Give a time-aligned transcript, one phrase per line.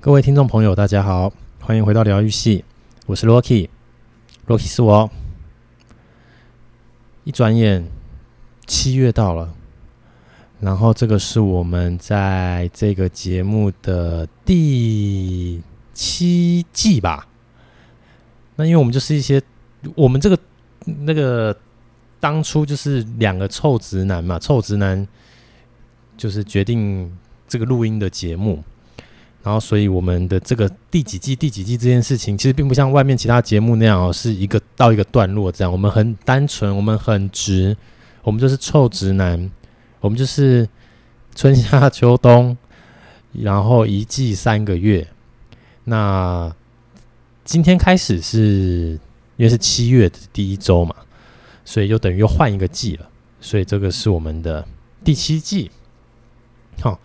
[0.00, 2.64] 各位听众朋友，大家好，欢迎回到疗愈系，
[3.06, 5.10] 我是 Rocky，Rocky 是我。
[7.24, 7.84] 一转眼，
[8.64, 9.52] 七月到了，
[10.60, 15.60] 然后这个是我们在这个节目的第
[15.92, 17.26] 七季吧。
[18.54, 19.42] 那因为我们就是一些，
[19.96, 20.38] 我们这个
[20.84, 21.54] 那个
[22.20, 25.04] 当初就是两个臭直男嘛，臭直男
[26.16, 27.18] 就是决定
[27.48, 28.62] 这个录音的节目。
[29.48, 35.72] 然后，所以我们的这个第几季、第几季这件事情，其实并不像外面其他节目那样，是一个到一个段落这样。
[35.72, 37.74] 我们很单纯，我们很直，
[38.22, 39.50] 我们就是臭直男，
[40.00, 40.68] 我们就是
[41.34, 42.58] 春夏秋冬，
[43.32, 45.08] 然后一季三个月。
[45.84, 46.54] 那
[47.42, 49.00] 今天开始是
[49.38, 50.94] 因为是七月的第一周嘛，
[51.64, 53.08] 所以就等于又换一个季了。
[53.40, 54.62] 所以这个是我们的
[55.02, 55.70] 第七季。
[56.82, 57.00] 好，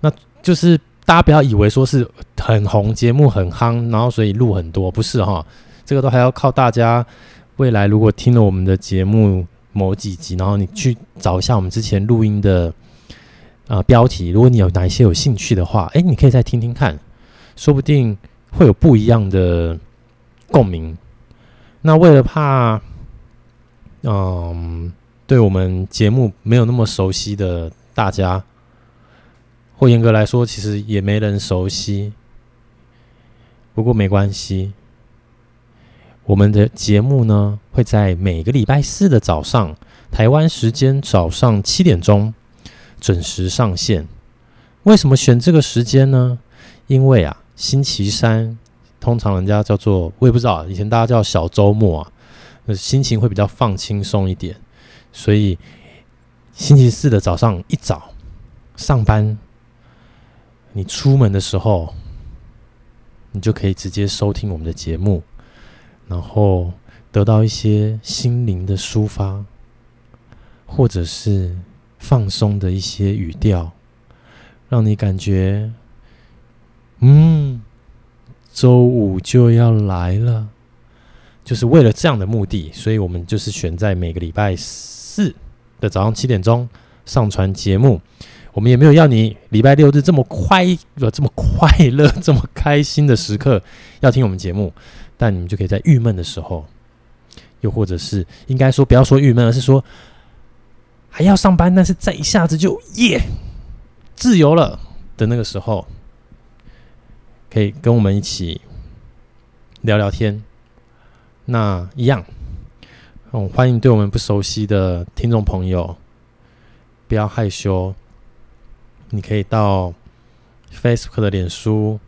[0.00, 0.10] 那
[0.42, 0.80] 就是。
[1.06, 2.08] 大家不要以为说是
[2.40, 5.44] 很红节目很夯，然后所以录很多，不是哈，
[5.84, 7.04] 这个都还要靠大家。
[7.56, 12.72] 未来如果听了我们的节目某几集，然后你去找一下我们之前录音的
[13.68, 16.98] 啊、标题，如果你有哪一些有兴趣的话，哎，你可以再听听看，
[17.54, 18.16] 说不定
[18.50, 19.78] 会有不一样的
[20.50, 20.96] 共鸣。
[21.82, 22.80] 那为了怕，
[24.02, 24.92] 嗯，
[25.26, 28.42] 对我们节目没有那么熟悉的大家。
[29.84, 32.14] 或严格来说，其实也没人熟悉。
[33.74, 34.72] 不过没关系，
[36.24, 39.76] 我们的节目呢会在每个礼拜四的早上，
[40.10, 42.32] 台湾时间早上七点钟
[42.98, 44.08] 准时上线。
[44.84, 46.38] 为什么选这个时间呢？
[46.86, 48.58] 因为啊，星期三
[48.98, 52.12] 通常人家叫做我也不知道，以前大家叫小周末啊，
[52.74, 54.56] 心情会比较放轻松一点，
[55.12, 55.58] 所以
[56.54, 58.14] 星期四的早上一早
[58.76, 59.36] 上班。
[60.76, 61.94] 你出门的时候，
[63.30, 65.22] 你就可以直接收听我们的节目，
[66.08, 66.72] 然后
[67.12, 69.44] 得到一些心灵的抒发，
[70.66, 71.56] 或者是
[72.00, 73.70] 放松的一些语调，
[74.68, 75.72] 让你感觉，
[76.98, 77.62] 嗯，
[78.52, 80.48] 周五就要来了，
[81.44, 85.32] 就是为了这样的目的，所以我们就是选在每个礼拜四
[85.78, 86.68] 的早上七点钟
[87.06, 88.00] 上传节目。
[88.54, 93.60] 我们也没有要你礼拜六日这么快乐、这么快乐、这么开心的时刻
[93.98, 94.72] 要听我们节目，
[95.16, 96.64] 但你们就可以在郁闷的时候，
[97.62, 99.84] 又或者是应该说不要说郁闷，而是说
[101.10, 103.20] 还要上班，但是再一下子就耶
[104.14, 104.78] 自由了
[105.16, 105.84] 的那个时候，
[107.50, 108.60] 可以跟我们一起
[109.80, 110.42] 聊聊天。
[111.46, 112.24] 那一样，
[113.32, 115.96] 嗯，欢迎对我们不熟悉的听众朋友，
[117.08, 117.92] 不要害羞。
[119.14, 119.94] 你可以到
[120.82, 122.00] Facebook 的脸书，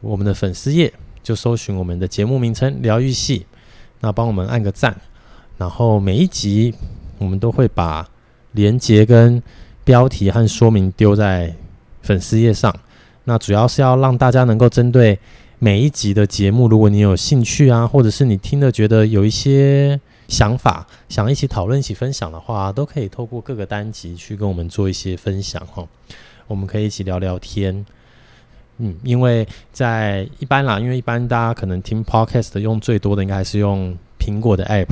[0.00, 3.46] 我们的粉丝页就搜寻我们的节目名称“疗愈系”，
[4.00, 4.94] 那帮我们按个赞。
[5.56, 6.74] 然后每一集
[7.16, 8.06] 我们都会把
[8.52, 9.42] 连接跟
[9.82, 11.54] 标题和说明丢在
[12.02, 12.78] 粉丝页上。
[13.24, 15.18] 那主要是要让大家能够针对
[15.58, 19.98] 每一集的节目，如果你有兴趣啊，或者是你听了觉得有一些。
[20.28, 25.86] 想法想一起讨论、一起分享的话，都可以透过各个单集去跟我们做一些分享哈。
[26.46, 27.84] 我们可以一起聊聊天。
[28.78, 34.88] 嗯，因为在一般啦，因为一般大家可能听 Podcast 用最多的应该还是用苹果的 App。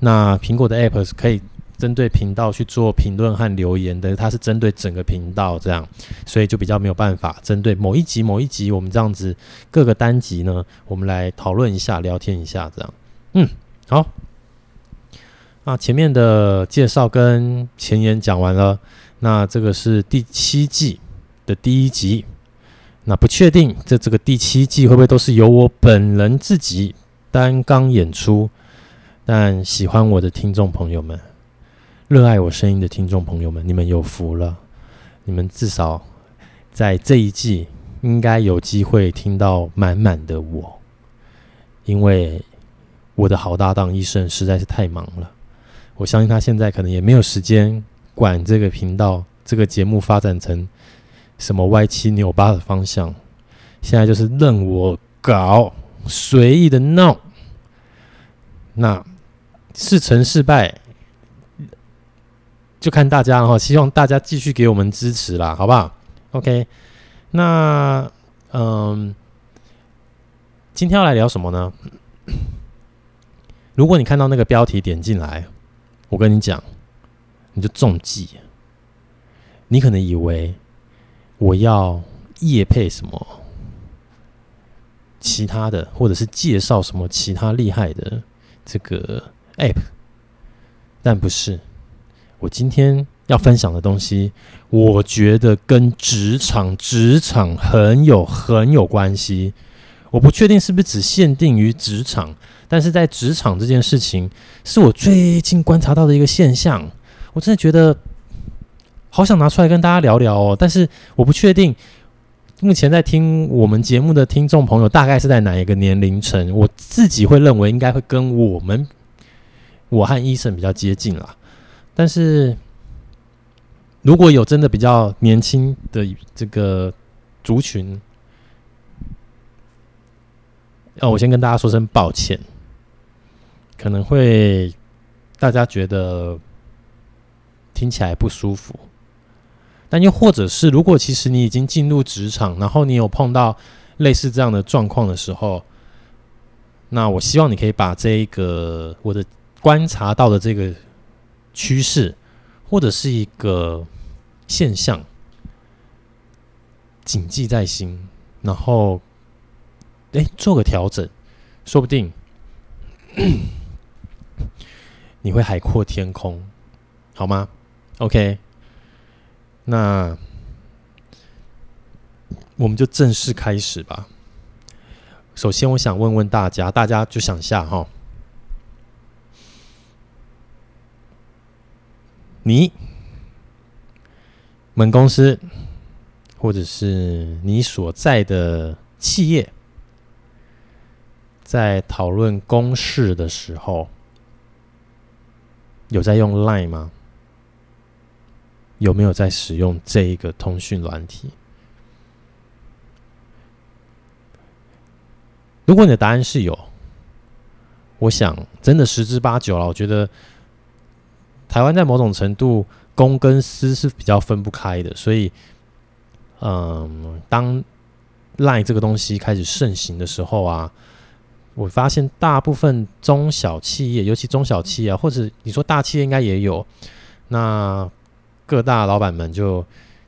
[0.00, 1.40] 那苹果的 App 是可以
[1.78, 5.88] 针对频道去做评论和留言的，它是针对整个频道这样，
[6.26, 9.34] 所以就比较没有办法针对某一集、某一集我们这样子
[9.70, 12.94] 各个单集呢，我们来讨论一下、聊天一下这样。
[13.32, 13.48] 嗯，
[13.88, 14.06] 好。
[15.64, 18.78] 那前面的介绍跟前言讲完了，
[19.20, 21.00] 那这个是第七季
[21.46, 22.24] 的第一集。
[23.04, 26.94] 那不确定这这个第七季会不会都是由我本人自己
[27.30, 28.48] 担纲演出，
[29.24, 31.18] 但喜欢我的听众朋友们，
[32.08, 34.56] 热爱我声音的听众朋友们，你们有福了，
[35.24, 36.02] 你们至少
[36.72, 37.66] 在这一季
[38.02, 40.78] 应该有机会听到满满的我，
[41.84, 42.40] 因为
[43.14, 45.30] 我的好搭档医生实在是太忙了。
[45.96, 47.82] 我相信他现在可能也没有时间
[48.16, 50.68] 管这个频道、这个节目发展成
[51.38, 53.14] 什么歪七扭八的方向。
[53.80, 55.72] 现在就是任我搞，
[56.06, 57.16] 随意的闹。
[58.74, 59.04] 那
[59.74, 60.74] 是成是败，
[62.80, 63.56] 就看大家哈。
[63.56, 65.94] 希望大家继续给我们支持啦，好不好
[66.32, 66.66] ？OK。
[67.30, 68.10] 那
[68.52, 69.14] 嗯，
[70.74, 71.72] 今天要来聊什么呢？
[73.76, 75.44] 如果你看到那个标题点进来。
[76.14, 76.62] 我跟你讲，
[77.54, 78.28] 你就中计。
[79.66, 80.54] 你可能以为
[81.38, 82.00] 我要
[82.38, 83.42] 夜配什么
[85.18, 88.22] 其他的，或者是介绍什么其他厉害的
[88.64, 89.80] 这个 App，
[91.02, 91.58] 但不是。
[92.38, 94.30] 我今天要分享的东西，
[94.70, 99.52] 我觉得跟职场职场很有很有关系。
[100.12, 102.36] 我不确定是不是只限定于职场，
[102.68, 104.30] 但是在职场这件事情，
[104.64, 106.90] 是我最近观察到的一个现象。
[107.32, 107.96] 我真的觉得
[109.10, 111.74] 好想拿出来跟大家聊聊哦，但是我不确定
[112.60, 116.50] 目前在听我们节目的听众朋友大概是在哪一个年龄层。
[116.52, 118.86] 我自己会认为应该会跟我们
[119.88, 121.36] 我和医生比较接近啦。
[121.94, 122.56] 但是，
[124.02, 126.92] 如果有真的比较年轻的这个
[127.42, 128.00] 族群，
[131.00, 132.38] 哦，我先跟大家说声抱歉，
[133.84, 134.72] 可能会
[135.38, 136.38] 大家觉得
[137.74, 138.74] 听起来不舒服，
[139.90, 143.54] 但又或者是，如果其实你已经进入职场，然后你有碰到
[143.98, 145.62] 类似这样的状况的时候，
[146.88, 149.22] 那我希望你可以把这一个我的
[149.60, 150.74] 观察到的这个。
[151.56, 152.16] 趋势
[152.68, 153.86] 或者是一个
[154.48, 155.04] 现象，
[157.04, 158.08] 谨记在心，
[158.42, 159.00] 然后
[160.14, 161.08] 哎做个调整，
[161.64, 162.12] 说不定
[165.26, 166.44] 你会海阔天空，
[167.14, 167.48] 好吗
[167.96, 168.36] ？OK，
[169.64, 170.18] 那
[172.56, 174.06] 我们就正式开始吧。
[175.34, 177.88] 首先，我想问问大家，大家就想下哈。
[182.42, 182.70] 你
[184.74, 185.40] 们公司，
[186.36, 189.50] 或者是你所在的企业，
[191.42, 193.88] 在讨论公事的时候，
[195.94, 196.90] 有在用 Line 吗？
[198.78, 201.30] 有没有在使用这一个通讯软体？
[205.64, 206.58] 如果你的答案是有，
[207.98, 209.66] 我想真的十之八九了。
[209.66, 210.08] 我觉得。
[211.46, 212.66] 台湾在某种程度，
[212.96, 215.30] 公跟私是比较分不开的，所以，
[216.40, 217.62] 嗯，当
[218.38, 220.72] Line 这个东西开始盛行的时候啊，
[221.54, 226.66] 我发现大部分中小企业，尤其中小企业，或者你说大企业应该也有，
[227.28, 227.88] 那
[228.44, 229.64] 各大老板们就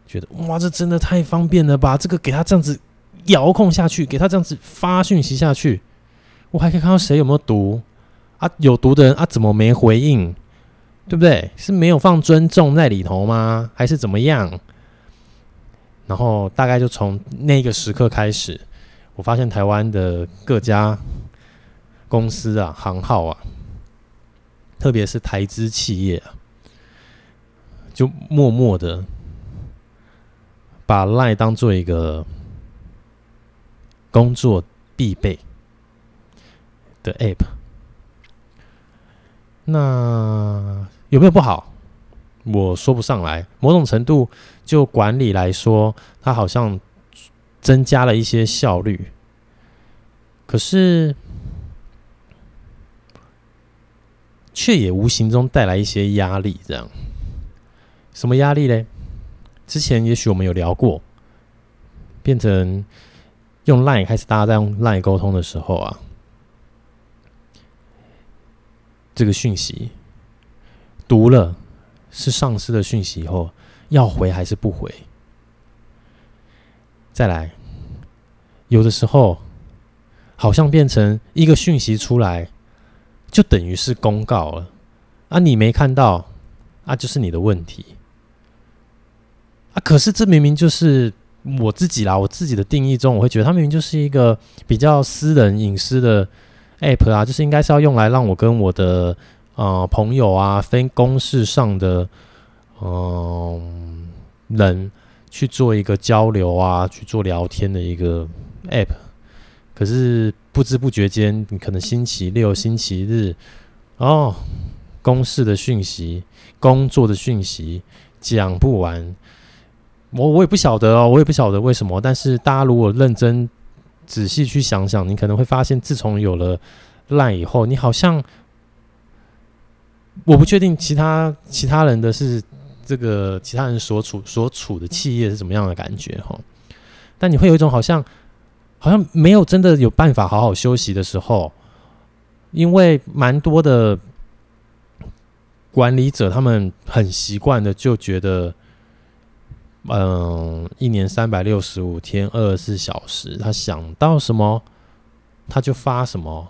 [0.07, 1.97] 觉得，哇，这真的太方便了吧！
[1.97, 2.79] 这个给他这样子
[3.27, 5.81] 遥控下去，给他这样子发讯息下去，
[6.51, 7.81] 我还可以看到谁有没有读
[8.39, 8.51] 啊？
[8.59, 10.35] 有读的人啊，怎么没回应？
[11.09, 11.51] 对不对？
[11.57, 13.71] 是没有放尊重在里头吗？
[13.75, 14.59] 还是怎么样？
[16.09, 18.61] 然后大概就从那个时刻开始，
[19.15, 20.99] 我发现台湾的各家
[22.09, 23.37] 公司啊、行号啊，
[24.79, 26.35] 特别是台资企业啊，
[27.93, 29.05] 就默默的
[30.87, 32.25] 把 LINE 当做一个
[34.11, 34.63] 工作
[34.95, 35.39] 必备
[37.03, 37.45] 的 App。
[39.65, 41.73] 那有没有不好？
[42.45, 43.45] 我说不上来。
[43.59, 44.31] 某种程度，
[44.65, 46.79] 就管理来说，它好像
[47.61, 49.11] 增加了一些效率。
[50.47, 51.17] 可是，
[54.57, 56.59] 却也无形中带来一些压力。
[56.67, 56.89] 这样，
[58.15, 58.87] 什么压力嘞？
[59.67, 61.03] 之前也许我们有聊过，
[62.23, 62.83] 变成
[63.67, 66.01] 用 Line 开始，大家在用 Line 沟通的时候啊，
[69.15, 69.91] 这个讯息。
[71.07, 71.55] 读了
[72.11, 73.51] 是上司的讯息以后，
[73.91, 74.93] 要回还是不回？
[77.13, 77.53] 再来，
[78.69, 79.39] 有的时候
[80.35, 82.49] 好像变成一个讯息出来，
[83.31, 84.69] 就等于是公告了
[85.29, 85.39] 啊！
[85.39, 86.27] 你没看到
[86.85, 87.85] 啊，就是你的问题
[89.75, 89.81] 啊！
[89.85, 91.13] 可是这明明就是
[91.59, 96.29] 我自己啦，我自己的定义中，我会觉得它明明就是一个比较私人隐私的
[96.81, 99.17] app 啊，就是应该是要用来让我跟我的。
[99.57, 102.07] 啊、呃，朋友啊，非公事上的
[102.83, 104.07] 嗯、
[104.49, 104.93] 人
[105.31, 108.29] 去做一个交流啊，去做聊天的一个
[108.69, 108.89] app，
[109.77, 113.37] 可是不知不觉间，你可能星期六、星期日
[113.99, 114.35] 哦，
[115.03, 116.25] 公事的讯息、
[116.59, 117.83] 工作的讯息
[118.21, 119.15] 讲不完，
[120.11, 122.01] 我我也不晓得哦，我也不晓得为什么。
[122.01, 123.49] 但是大家如果认真
[124.07, 126.59] 仔细去想想，你可能会发现，自从有了
[127.11, 128.25] Line 以后，你好像。
[130.25, 132.43] 我不确定其他其他人的是
[132.87, 136.35] 这个其他人所处所处的企业是怎么样的感觉哈，
[137.19, 138.03] 但你会有一种好像
[138.87, 141.51] 好像没有真的有办法好好休息的时候，
[142.53, 143.99] 因为蛮多的
[145.73, 148.55] 管理者他们很习惯的就觉得
[149.89, 154.63] 嗯，一年三百六十五天，二十四小时，他想到什么，
[155.49, 156.47] 他就发什么；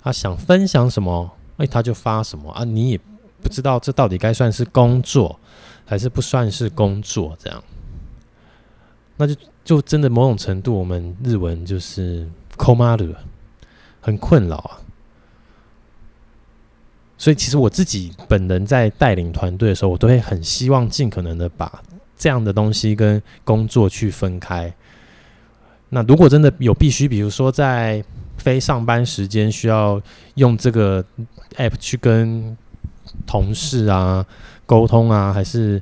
[0.00, 2.62] 他想分享什么，哎，他就发什么啊！
[2.62, 3.00] 你也
[3.42, 5.40] 不知道这到底该算是工作，
[5.84, 7.60] 还是不算是工作，这样，
[9.16, 13.14] 那就就真的某种程度，我们日文就是“困る”，
[14.00, 14.80] 很困扰啊。
[17.16, 21.82] 所以，其实我自己本人在带领团队的时候，我都会很希望尽可能的把
[22.18, 24.74] 这样的东西跟工作去分开。
[25.90, 28.04] 那如果真的有必须，比如说在
[28.36, 30.02] 非上班时间需要
[30.34, 31.02] 用这个
[31.56, 32.56] app 去跟
[33.26, 34.26] 同事啊
[34.66, 35.80] 沟通啊，还是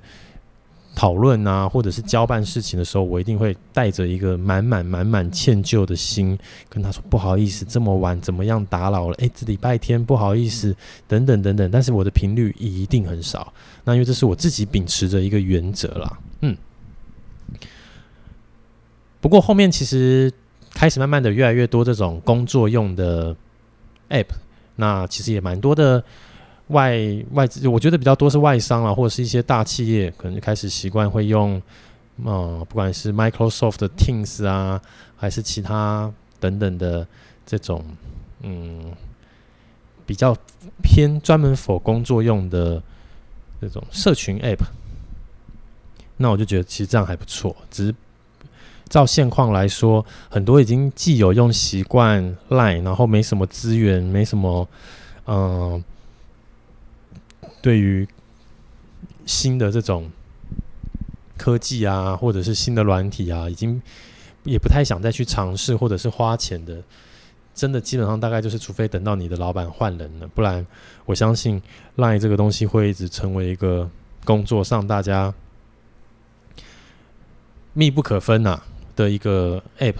[0.94, 9.14] 讨论啊，或者是交办事情的时候，我一定会带着一个满满满满歉疚的心，跟他说不好意思，这么晚怎么样打扰了？
[9.14, 10.76] 诶，这礼拜天不好意思，
[11.08, 11.70] 等等等等。
[11.70, 13.52] 但是我的频率一定很少，
[13.84, 16.18] 那因为这是我自己秉持着一个原则啦。
[16.42, 16.56] 嗯。
[19.20, 20.32] 不过后面其实
[20.74, 23.34] 开始慢慢的越来越多这种工作用的
[24.10, 24.26] app，
[24.76, 26.04] 那其实也蛮多的。
[26.72, 26.98] 外
[27.32, 31.60] 外资，我觉得比较多是外商啊，或者是一些大企业，可能就开始习惯会用，
[32.24, 34.80] 呃，不管是 Microsoft 的 Teams 啊，
[35.16, 37.06] 还是其他等等的
[37.46, 37.84] 这种，
[38.40, 38.92] 嗯，
[40.04, 40.36] 比较
[40.82, 42.82] 偏专门否工作用的
[43.60, 44.64] 这种社群 App。
[46.16, 47.94] 那我就觉得其实这样还不错，只是
[48.88, 54.68] 照现况来说，很多已经既有用习惯 Line，然后没什么资源，没什么，
[55.26, 55.82] 嗯、
[57.60, 58.06] 对于
[59.24, 60.10] 新的这种
[61.36, 63.80] 科技啊，或者是新的软体啊，已经
[64.44, 66.82] 也不太想再去尝试，或者是花钱的，
[67.54, 70.66] 真的基本上大概就是，除非等到你的老板换人了，不然
[71.04, 71.60] 我相信
[71.96, 73.88] Line 这个东西会一直成为一个
[74.24, 75.32] 工作上大家
[77.72, 78.62] 密不可分啊
[78.94, 79.96] 的一个 App，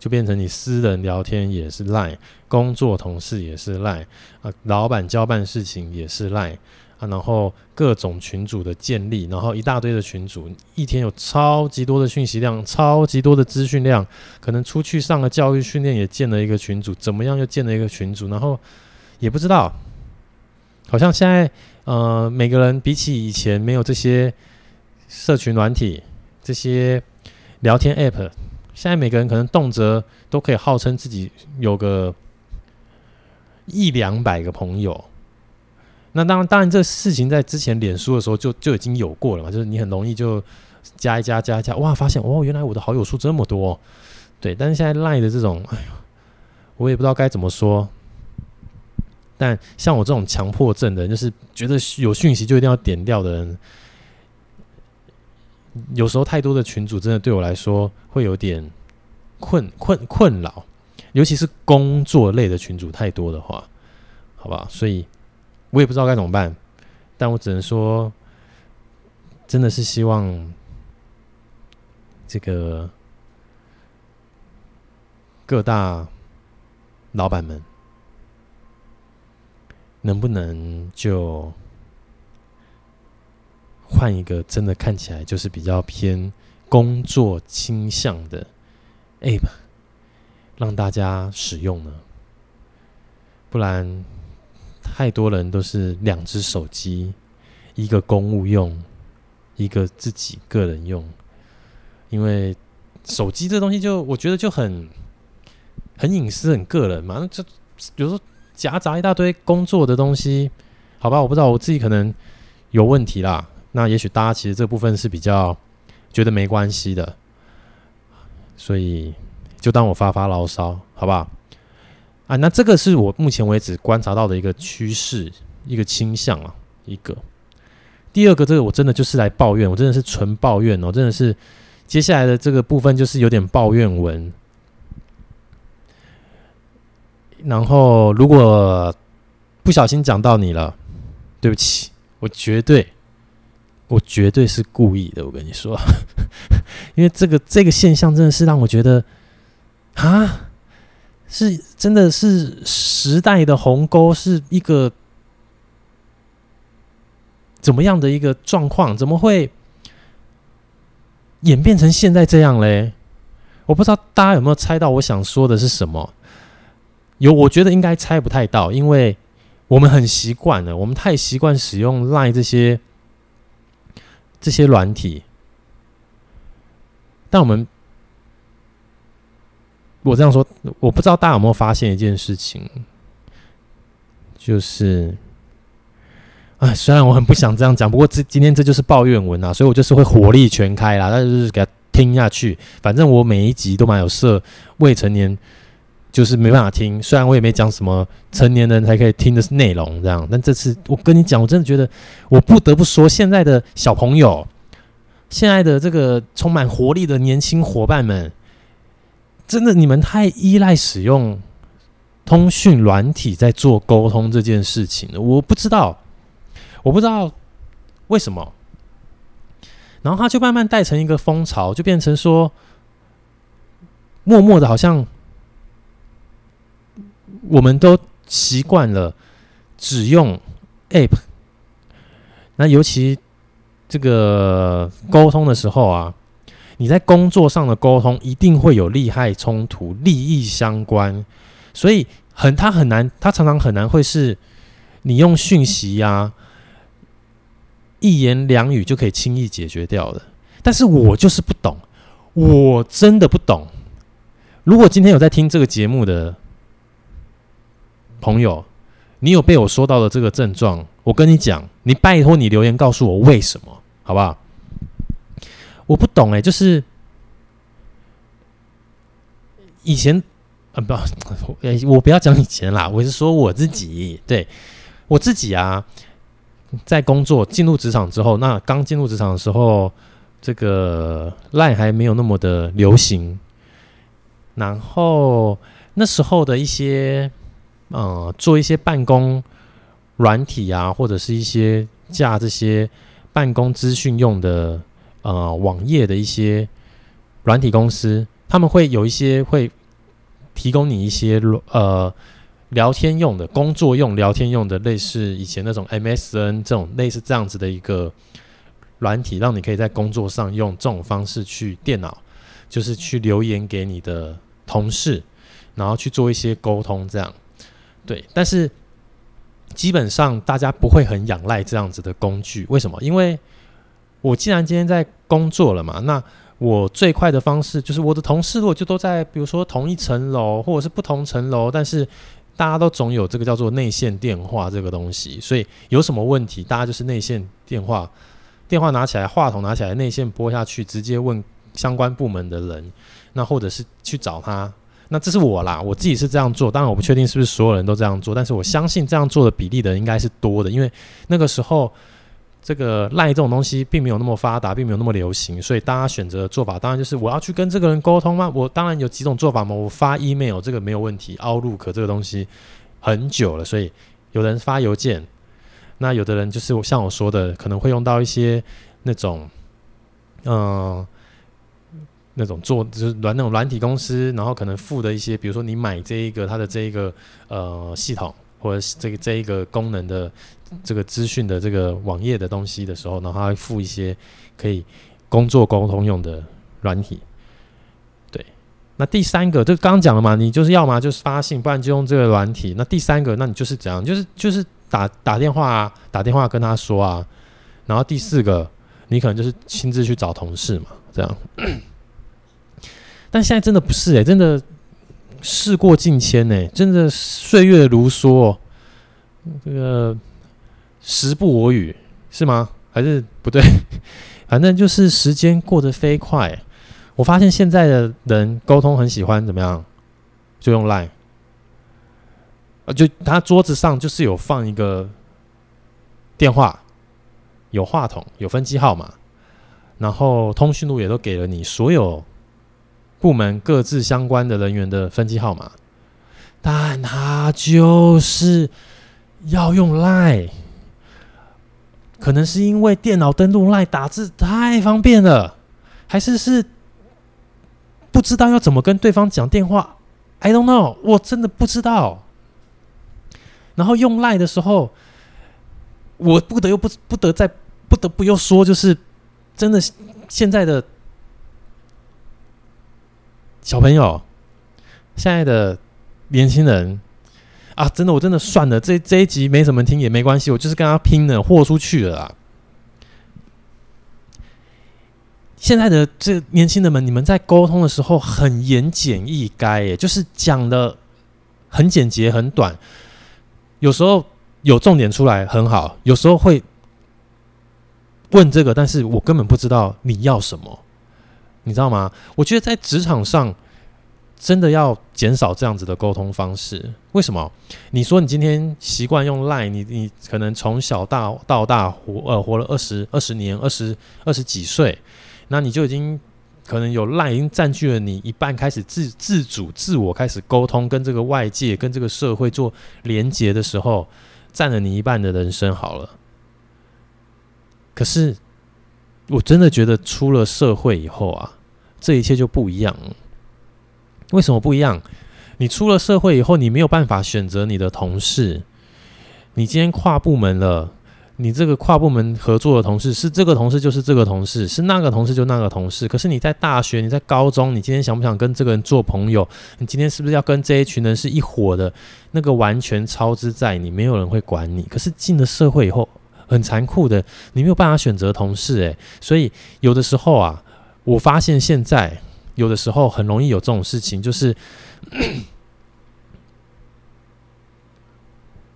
[0.00, 2.16] 就变成你私人聊天也是 Line。
[2.48, 4.04] 工作同事也是赖
[4.42, 6.50] 啊，老板交办事情也是赖
[6.98, 14.04] 啊，然后各种群组的建立，然后一大堆的群组，一天有超级多的讯息量，超级多的资讯量，
[14.40, 18.58] 可能出去上了教育训练也建了一个群组，怎么样又建了一个群组，然后
[19.20, 19.72] 也不知道，
[20.88, 21.48] 好像现在
[21.84, 24.34] 呃每个人比起以前没有这些
[25.08, 26.02] 社群软体，
[26.42, 27.00] 这些
[27.60, 28.28] 聊天 app，
[28.80, 32.14] 现在每个人可能动辄都可以号称自己有个。
[33.72, 35.04] 一两百个朋友，
[36.10, 40.42] 那当然，当然，这事情在之前脸书的时候就就已经有过了嘛，就是你很容易就
[40.96, 43.78] 加一加加一加，哇，发现哦，原来我的好友数这么多，
[44.40, 44.56] 对。
[44.56, 45.92] 但是现在赖的这种，哎呦，
[46.78, 47.88] 我也不知道该怎么说。
[49.38, 53.58] 但像我这种强迫症的人，就是觉得有讯息就一定要点掉的人，
[55.94, 58.70] 有时候太多的群组真的对我来说会有点
[59.38, 60.64] 困困困扰。
[61.12, 63.68] 尤其是工作类的群组太多的话，
[64.36, 65.04] 好吧，所以
[65.70, 66.54] 我也不知道该怎么办，
[67.18, 68.12] 但我只能说，
[69.48, 70.52] 真的是希望
[72.28, 72.88] 这个
[75.44, 76.06] 各大
[77.10, 77.60] 老板们
[80.02, 81.52] 能不能就
[83.90, 86.32] 换一个真的看起来就是比较偏
[86.68, 88.46] 工作倾向的
[89.20, 89.48] App。
[90.56, 91.90] 让大家使用呢，
[93.48, 94.04] 不然
[94.82, 97.14] 太多人都是两只手机，
[97.74, 98.82] 一个公务用，
[99.56, 101.02] 一个自己个人用。
[102.10, 102.54] 因为
[103.06, 104.86] 手机这东西就我觉得就很
[105.96, 107.16] 很隐私、很个人嘛。
[107.20, 107.42] 那就
[107.96, 108.20] 比如说
[108.54, 110.50] 夹杂一大堆工作的东西，
[110.98, 112.12] 好吧，我不知道我自己可能
[112.70, 113.48] 有问题啦。
[113.72, 115.56] 那也许大家其实这部分是比较
[116.12, 117.16] 觉得没关系的，
[118.56, 119.14] 所以。
[119.60, 121.30] 就当我发发牢骚，好不好？
[122.28, 125.30] 啊，那这个是我目前为止观察到的一个趋势，
[125.66, 126.54] 一个倾向啊，
[126.86, 127.14] 一个。
[128.10, 131.36] 第二个，这个我真的就是来抱怨，我真的是纯抱怨哦，真的是
[131.86, 134.32] 接下来的这个部分就是有点抱怨文。
[137.44, 138.94] 然后，如果
[139.62, 140.74] 不小心讲到你了，
[141.38, 142.90] 对不起，我绝对，
[143.90, 145.78] 我绝对是故意的，我跟你说，
[146.96, 149.04] 因为这个这个现象真的是让我觉得。
[149.94, 150.48] 啊，
[151.28, 154.90] 是真的是时代的鸿沟，是一个
[157.60, 158.96] 怎么样的一个状况？
[158.96, 159.50] 怎么会
[161.40, 162.92] 演变成现在这样嘞？
[163.66, 166.14] 我不知道大家有没有猜到我想说的是什么？
[167.18, 169.16] 有，我觉得应该猜不太到，因为
[169.66, 172.80] 我们很习惯了，我们太习惯使用 Line 这些
[174.40, 175.22] 这些软体，
[177.28, 177.66] 但我们，
[180.02, 180.46] 我这样说，
[180.78, 182.68] 我不知道大家有没有发现一件事情，
[184.38, 185.16] 就是，
[186.58, 192.56] 哎，虽然我很不想这样讲，不过这今天这就是抱怨文啊，所以我就是会火力全开啦，但是给他听下去。
[192.82, 194.42] 反正我每一集都蛮有设
[194.78, 195.36] 未成年。
[196.12, 200.26] 就是没办法听，虽然我也没讲什么成年人才可以听的内容，这样。
[200.28, 201.88] 但这次我跟你讲，我真的觉得，
[202.28, 204.44] 我不得不说，现在的小朋友，
[205.28, 208.32] 现在的这个充满活力的年轻伙伴们，
[209.46, 211.38] 真的你们太依赖使用
[212.24, 215.20] 通讯软体在做沟通这件事情了。
[215.20, 215.96] 我不知道，
[216.82, 217.30] 我不知道
[218.08, 218.52] 为什么，
[220.02, 222.50] 然后他就慢慢带成一个风潮，就变成说，
[224.24, 225.06] 默默的，好像。
[227.50, 229.12] 我们都习惯了
[229.76, 230.38] 只用
[230.90, 231.18] App，
[232.56, 233.18] 那尤其
[233.88, 236.14] 这个沟通的时候啊，
[236.76, 241.24] 你在工作上的沟通一定会有利害冲突、利益相关，
[241.74, 244.38] 所以很他很难，他常常很难会是
[245.02, 246.32] 你用讯息呀、
[247.98, 250.22] 一言两语就可以轻易解决掉的。
[250.62, 251.76] 但是我就是不懂，
[252.34, 253.66] 我真的不懂。
[254.64, 256.36] 如果今天有在听这个节目的，
[258.20, 258.64] 朋友，
[259.20, 260.86] 你有被我说到的这个症状？
[261.02, 264.38] 我跟你讲，你拜托你留言告诉我为什么，好不好？
[265.86, 266.84] 我不懂哎、就是
[269.82, 270.22] 以前
[270.72, 270.94] 啊，不，
[271.88, 274.46] 我不要讲以前啦，我是说我自己，对
[275.08, 275.84] 我自己啊，
[276.84, 279.90] 在工作进入职场之后，那刚进入职场的时候，
[280.40, 283.40] 这个 LINE 还没有那么的流行，
[284.54, 285.58] 然后
[285.94, 287.30] 那时候的一些。
[287.90, 289.42] 呃，做一些办公
[290.16, 292.88] 软体啊，或者是一些架这些
[293.32, 294.80] 办公资讯用的
[295.22, 296.68] 呃网页的一些
[297.44, 299.70] 软体公司，他们会有一些会
[300.54, 302.12] 提供你一些呃
[302.68, 308.12] 聊天用的、工作用、聊天用的，类似以前那种 MSN 这种类似这样子的一个
[308.98, 312.18] 软体，让你可以在工作上用这种方式去电脑，
[312.68, 315.20] 就是去留言给你的同事，
[315.74, 317.32] 然后去做一些沟通，这样。
[318.10, 318.68] 对，但是
[319.72, 322.98] 基本上大家不会很仰赖这样子的工具，为什么？
[323.00, 323.38] 因为
[324.20, 326.20] 我既然今天在工作了嘛，那
[326.58, 332.04] 我最快的方式就是我的同事如果就都在，比如说同一层楼或者是不同层楼，但是
[332.56, 338.10] 大家都总有这个叫做内线电话这个东西，所以有什么问题，大家就是内线电话，
[338.66, 341.44] 电话拿起来，话筒拿起来，内线拨下去，直接问
[341.74, 342.92] 相关部门的人，
[343.34, 344.72] 那或者是去找他。
[345.12, 350.88] 那这是我啦，我自己是这样做，当然我不确定是不是所有人都这样做，但是我相信这样做的比例的人应该是多的，因为
[351.26, 351.92] 那个时候
[352.62, 358.48] 这个赖这种东西并没有那么发达，并没有那么流行，所以大家选择的做法当然就是我要去跟这个人沟通吗？
[358.54, 362.46] 我当然有几种做法嘛，我发 email 这个没有问题，Outlook 这个东西
[363.00, 363.90] 很久了，所以
[364.30, 365.26] 有人发邮件，
[365.98, 368.62] 那有的人就是像我说的，可能会用到一些
[369.02, 369.50] 那种
[370.44, 371.04] 嗯。
[372.40, 377.12] 那种做就是软那种软体公司，然后可能付的一些，比如说你买这一个它的这一个
[377.48, 380.32] 呃系统，或者这个这一个功能的
[380.82, 384.16] 这个资讯的这个网页的东西的时候，然后它会附一些
[384.56, 384.82] 可以
[385.28, 386.42] 工作沟通用的
[386.80, 387.20] 软体。
[388.30, 388.42] 对，
[388.96, 392.74] 那第三个就刚刚讲了嘛，你就是要么就是发信，不然就用这个软体。
[392.74, 394.02] 那第三个，那你就是怎样？
[394.02, 397.26] 就是就是打打电话啊，打电话跟他说啊。
[397.86, 398.70] 然后第四个，
[399.08, 401.36] 你可能就是亲自去找同事嘛，这样。
[403.30, 404.60] 但现在真的不是诶、真的
[405.40, 408.56] 事过境迁诶，真的岁月如梭，
[409.64, 410.16] 这个
[411.00, 411.94] 时不我与
[412.30, 412.68] 是吗？
[412.92, 413.62] 还是不对？
[414.48, 416.60] 反正就是时间过得飞快。
[417.14, 419.84] 我发现现在的人沟通很喜欢怎么样，
[420.58, 421.10] 就用 Line，
[422.86, 425.08] 啊就他桌子上就是有放一个
[426.36, 426.80] 电话，
[427.70, 429.14] 有话筒，有分机号码，
[429.98, 432.24] 然后通讯录也都给了你，所有。
[433.20, 435.72] 部门各自相关的人员的分机号码，
[436.62, 438.70] 但他就是
[439.44, 440.48] 要用 Line，
[442.18, 445.56] 可能是因为电脑登录 Line 打字太方便了，
[446.06, 446.64] 还是是
[448.10, 449.96] 不知道要怎么跟对方讲电话
[450.38, 452.22] ？I don't know，我真的不知道。
[453.74, 454.90] 然后用 Line 的时候，
[456.16, 457.46] 我不得又不不得再
[457.86, 458.96] 不得不又说，就是
[459.54, 459.78] 真的
[460.28, 460.82] 现在的。
[463.62, 464.20] 小朋友，
[465.16, 465.78] 现在的
[466.28, 467.00] 年轻人
[467.74, 472.34] 啊，真的，我真的算了，这这一集没什么听也没关系，我就是跟他拼了，豁出去了啊！
[475.56, 480.96] 现在的这年轻人们，你们在沟通的时候很言简意赅，耶，就是讲的
[481.68, 482.76] 很简洁、很短。
[483.78, 484.24] 有时候
[484.62, 486.62] 有重点出来很好，有时候会
[488.30, 490.78] 问这个，但是我根本不知道你要什么，
[491.64, 492.10] 你知道吗？
[492.34, 493.54] 我觉得在职场上
[494.38, 496.92] 真的要减少这样子的沟通方式。
[497.12, 497.52] 为什么？
[497.90, 504.98] 你说你今天习惯用 Line，你你可能从小大到大活呃活了二十二十年，二十二十几岁。
[505.48, 506.18] 那你就已经
[506.66, 514.08] 可能有赖已经占据了你一半，开始自自主、自我开始沟通，跟这个外界、跟这个社会做连接的时候，
[514.52, 516.08] 占了你一半的人生好了。
[517.92, 518.34] 可是
[519.30, 521.52] 我真的觉得出了社会以后啊，
[522.00, 522.96] 这一切就不一样。
[524.32, 525.00] 为什么不一样？
[525.58, 528.62] 你出了社会以后，你没有办法选择你的同事，
[529.54, 530.92] 你今天跨部门了。
[531.42, 536.06] 你这个跨部门合作的同事是这个同事就是这个同事，是那个同事就那个同事。
[536.06, 539.48] 可是你在大学，你在高中，你今天想不想跟这个人做朋友？
[539.78, 541.90] 你今天是不是要跟这一群人是一伙的？
[542.32, 544.82] 那个完全操之在你，没有人会管你。
[544.82, 546.06] 可是进了社会以后，
[546.50, 548.98] 很残酷的，你没有办法选择同事，诶。
[549.20, 550.64] 所以有的时候啊，
[551.04, 552.20] 我发现现在
[552.56, 554.56] 有的时候很容易有这种事情，就是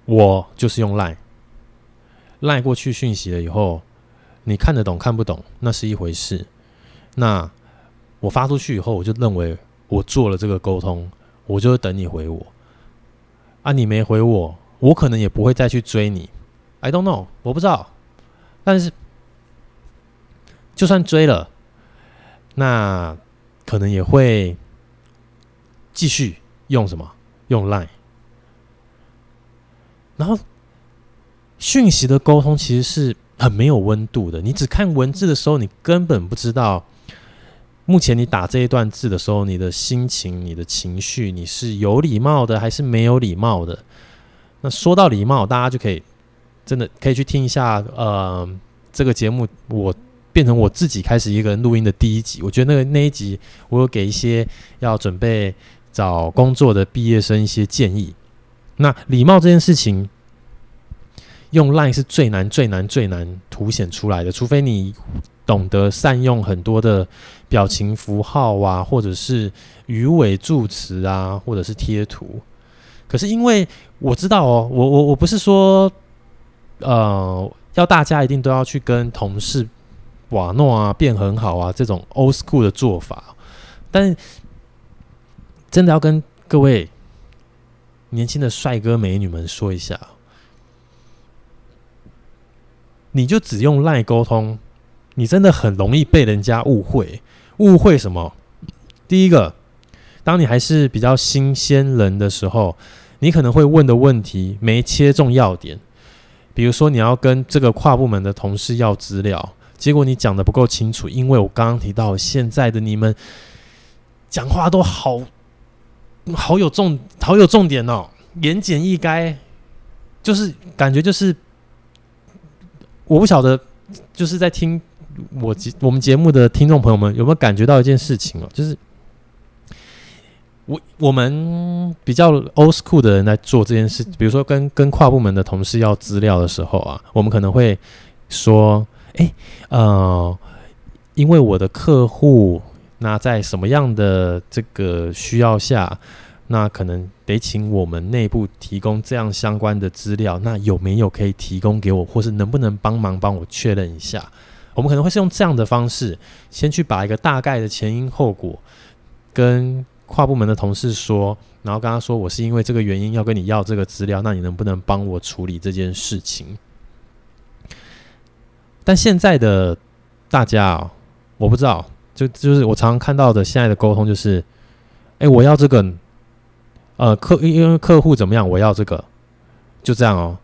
[0.06, 1.16] 我就是用赖。
[2.38, 3.82] 赖过去讯息了以后，
[4.44, 6.46] 你看得懂看不懂那是一回事。
[7.16, 7.50] 那
[8.20, 9.58] 我发出去以后，我就认为
[9.88, 11.10] 我做了这个沟通，
[11.46, 12.46] 我就等你回我。
[13.62, 16.30] 啊，你没回我，我可能也不会再去追你。
[16.84, 17.90] I don't know，我不知道。
[18.62, 18.92] 但是
[20.74, 21.48] 就算追了，
[22.56, 23.16] 那
[23.64, 24.56] 可能也会
[25.94, 27.12] 继续用什么？
[27.48, 27.88] 用 Line。
[30.16, 30.38] 然后。
[31.56, 34.42] 讯息的沟通其实是很没有温度的。
[34.42, 36.84] 你只看文字的时候，你根本不知道
[37.86, 43.82] 目前你打这一段字的时候，你的心情、你的情绪，你是有礼貌的还是没有礼貌的。
[44.60, 46.02] 那说到礼貌，大家就可以
[46.64, 48.48] 真的可以去听一下，呃，
[48.92, 49.94] 这个节目我
[50.32, 52.42] 变成我自己开始一个人录音的第一集。
[52.42, 54.46] 我觉得那个那一集，我有给一些
[54.80, 55.54] 要准备
[55.92, 58.14] 找工作的毕业生一些建议。
[58.76, 60.08] 那礼貌这件事情。
[61.50, 64.92] 用 Line 是最难、最难、最难凸显出来的，除非你
[65.46, 67.06] 懂得善用很多的
[67.48, 69.52] 表情符号啊，或者是
[69.86, 72.40] 鱼尾助词啊，或者是贴图。
[73.06, 73.68] 可是因为
[74.00, 75.88] 我知道哦，我我我不是说，
[76.84, 79.66] 呃，要大家一定都要去跟同事
[80.28, 83.34] 瓦诺啊变很好啊这种 old school 的做法，
[83.90, 84.14] 但
[85.70, 86.88] 真的要跟各位
[88.10, 89.98] 年轻的帅哥美女们说一下。
[93.12, 94.58] 你就只用赖沟通，
[95.14, 97.22] 你真的很容易被人家误会。
[97.58, 98.34] 误会什么？
[99.06, 99.54] 第一个，
[100.24, 102.76] 当你还是比较新鲜人的时候，
[103.20, 105.78] 你可能会问的问题没切中要点。
[106.54, 111.08] 比如说，你要跟这个跨部门的同事要资料，结果你讲的不够清楚。
[111.08, 113.14] 因为我刚刚提到，现在的你们
[114.30, 115.20] 讲话都好
[116.32, 118.08] 好有重，好有重点哦，
[118.40, 119.34] 言简意赅，
[120.22, 121.36] 就是感觉就是。
[123.06, 123.60] 我不晓得，
[124.14, 124.80] 就是在听
[125.38, 128.74] 我节我们节目的听众朋友们有没有感觉到一件事情哦，就是
[130.66, 137.78] 我我们比较 old school 的人在做这件事，比如说跟跟跨部门的同事要资料的时候啊，我们可能会
[138.28, 139.32] 说，哎，
[139.68, 140.38] 呃，
[141.14, 142.60] 因为我的客户
[142.98, 145.98] 那在什么样的这个需要下。
[146.46, 154.22] 那可能得请我们内部提供这样相关的资料，那有没有可以提供给我，或是能不能帮忙帮我确认一下？
[154.74, 156.18] 我们可能会是用这样的方式，
[156.50, 158.60] 先去把一个大概的前因后果
[159.32, 166.56] 跟跨部门的同事说，然后跟他说，我是因为这个原因要跟你要这个资料，那你能不能帮我处理这件事情？
[168.84, 169.76] 但现在的
[170.30, 170.92] 大家啊，
[171.36, 174.44] 我不知道，就就是我常常看到的现在的沟通就是，
[175.18, 175.84] 哎，我要这个。
[176.96, 179.04] 呃，客因为客户怎么样，我要这个，
[179.82, 180.38] 就这样哦，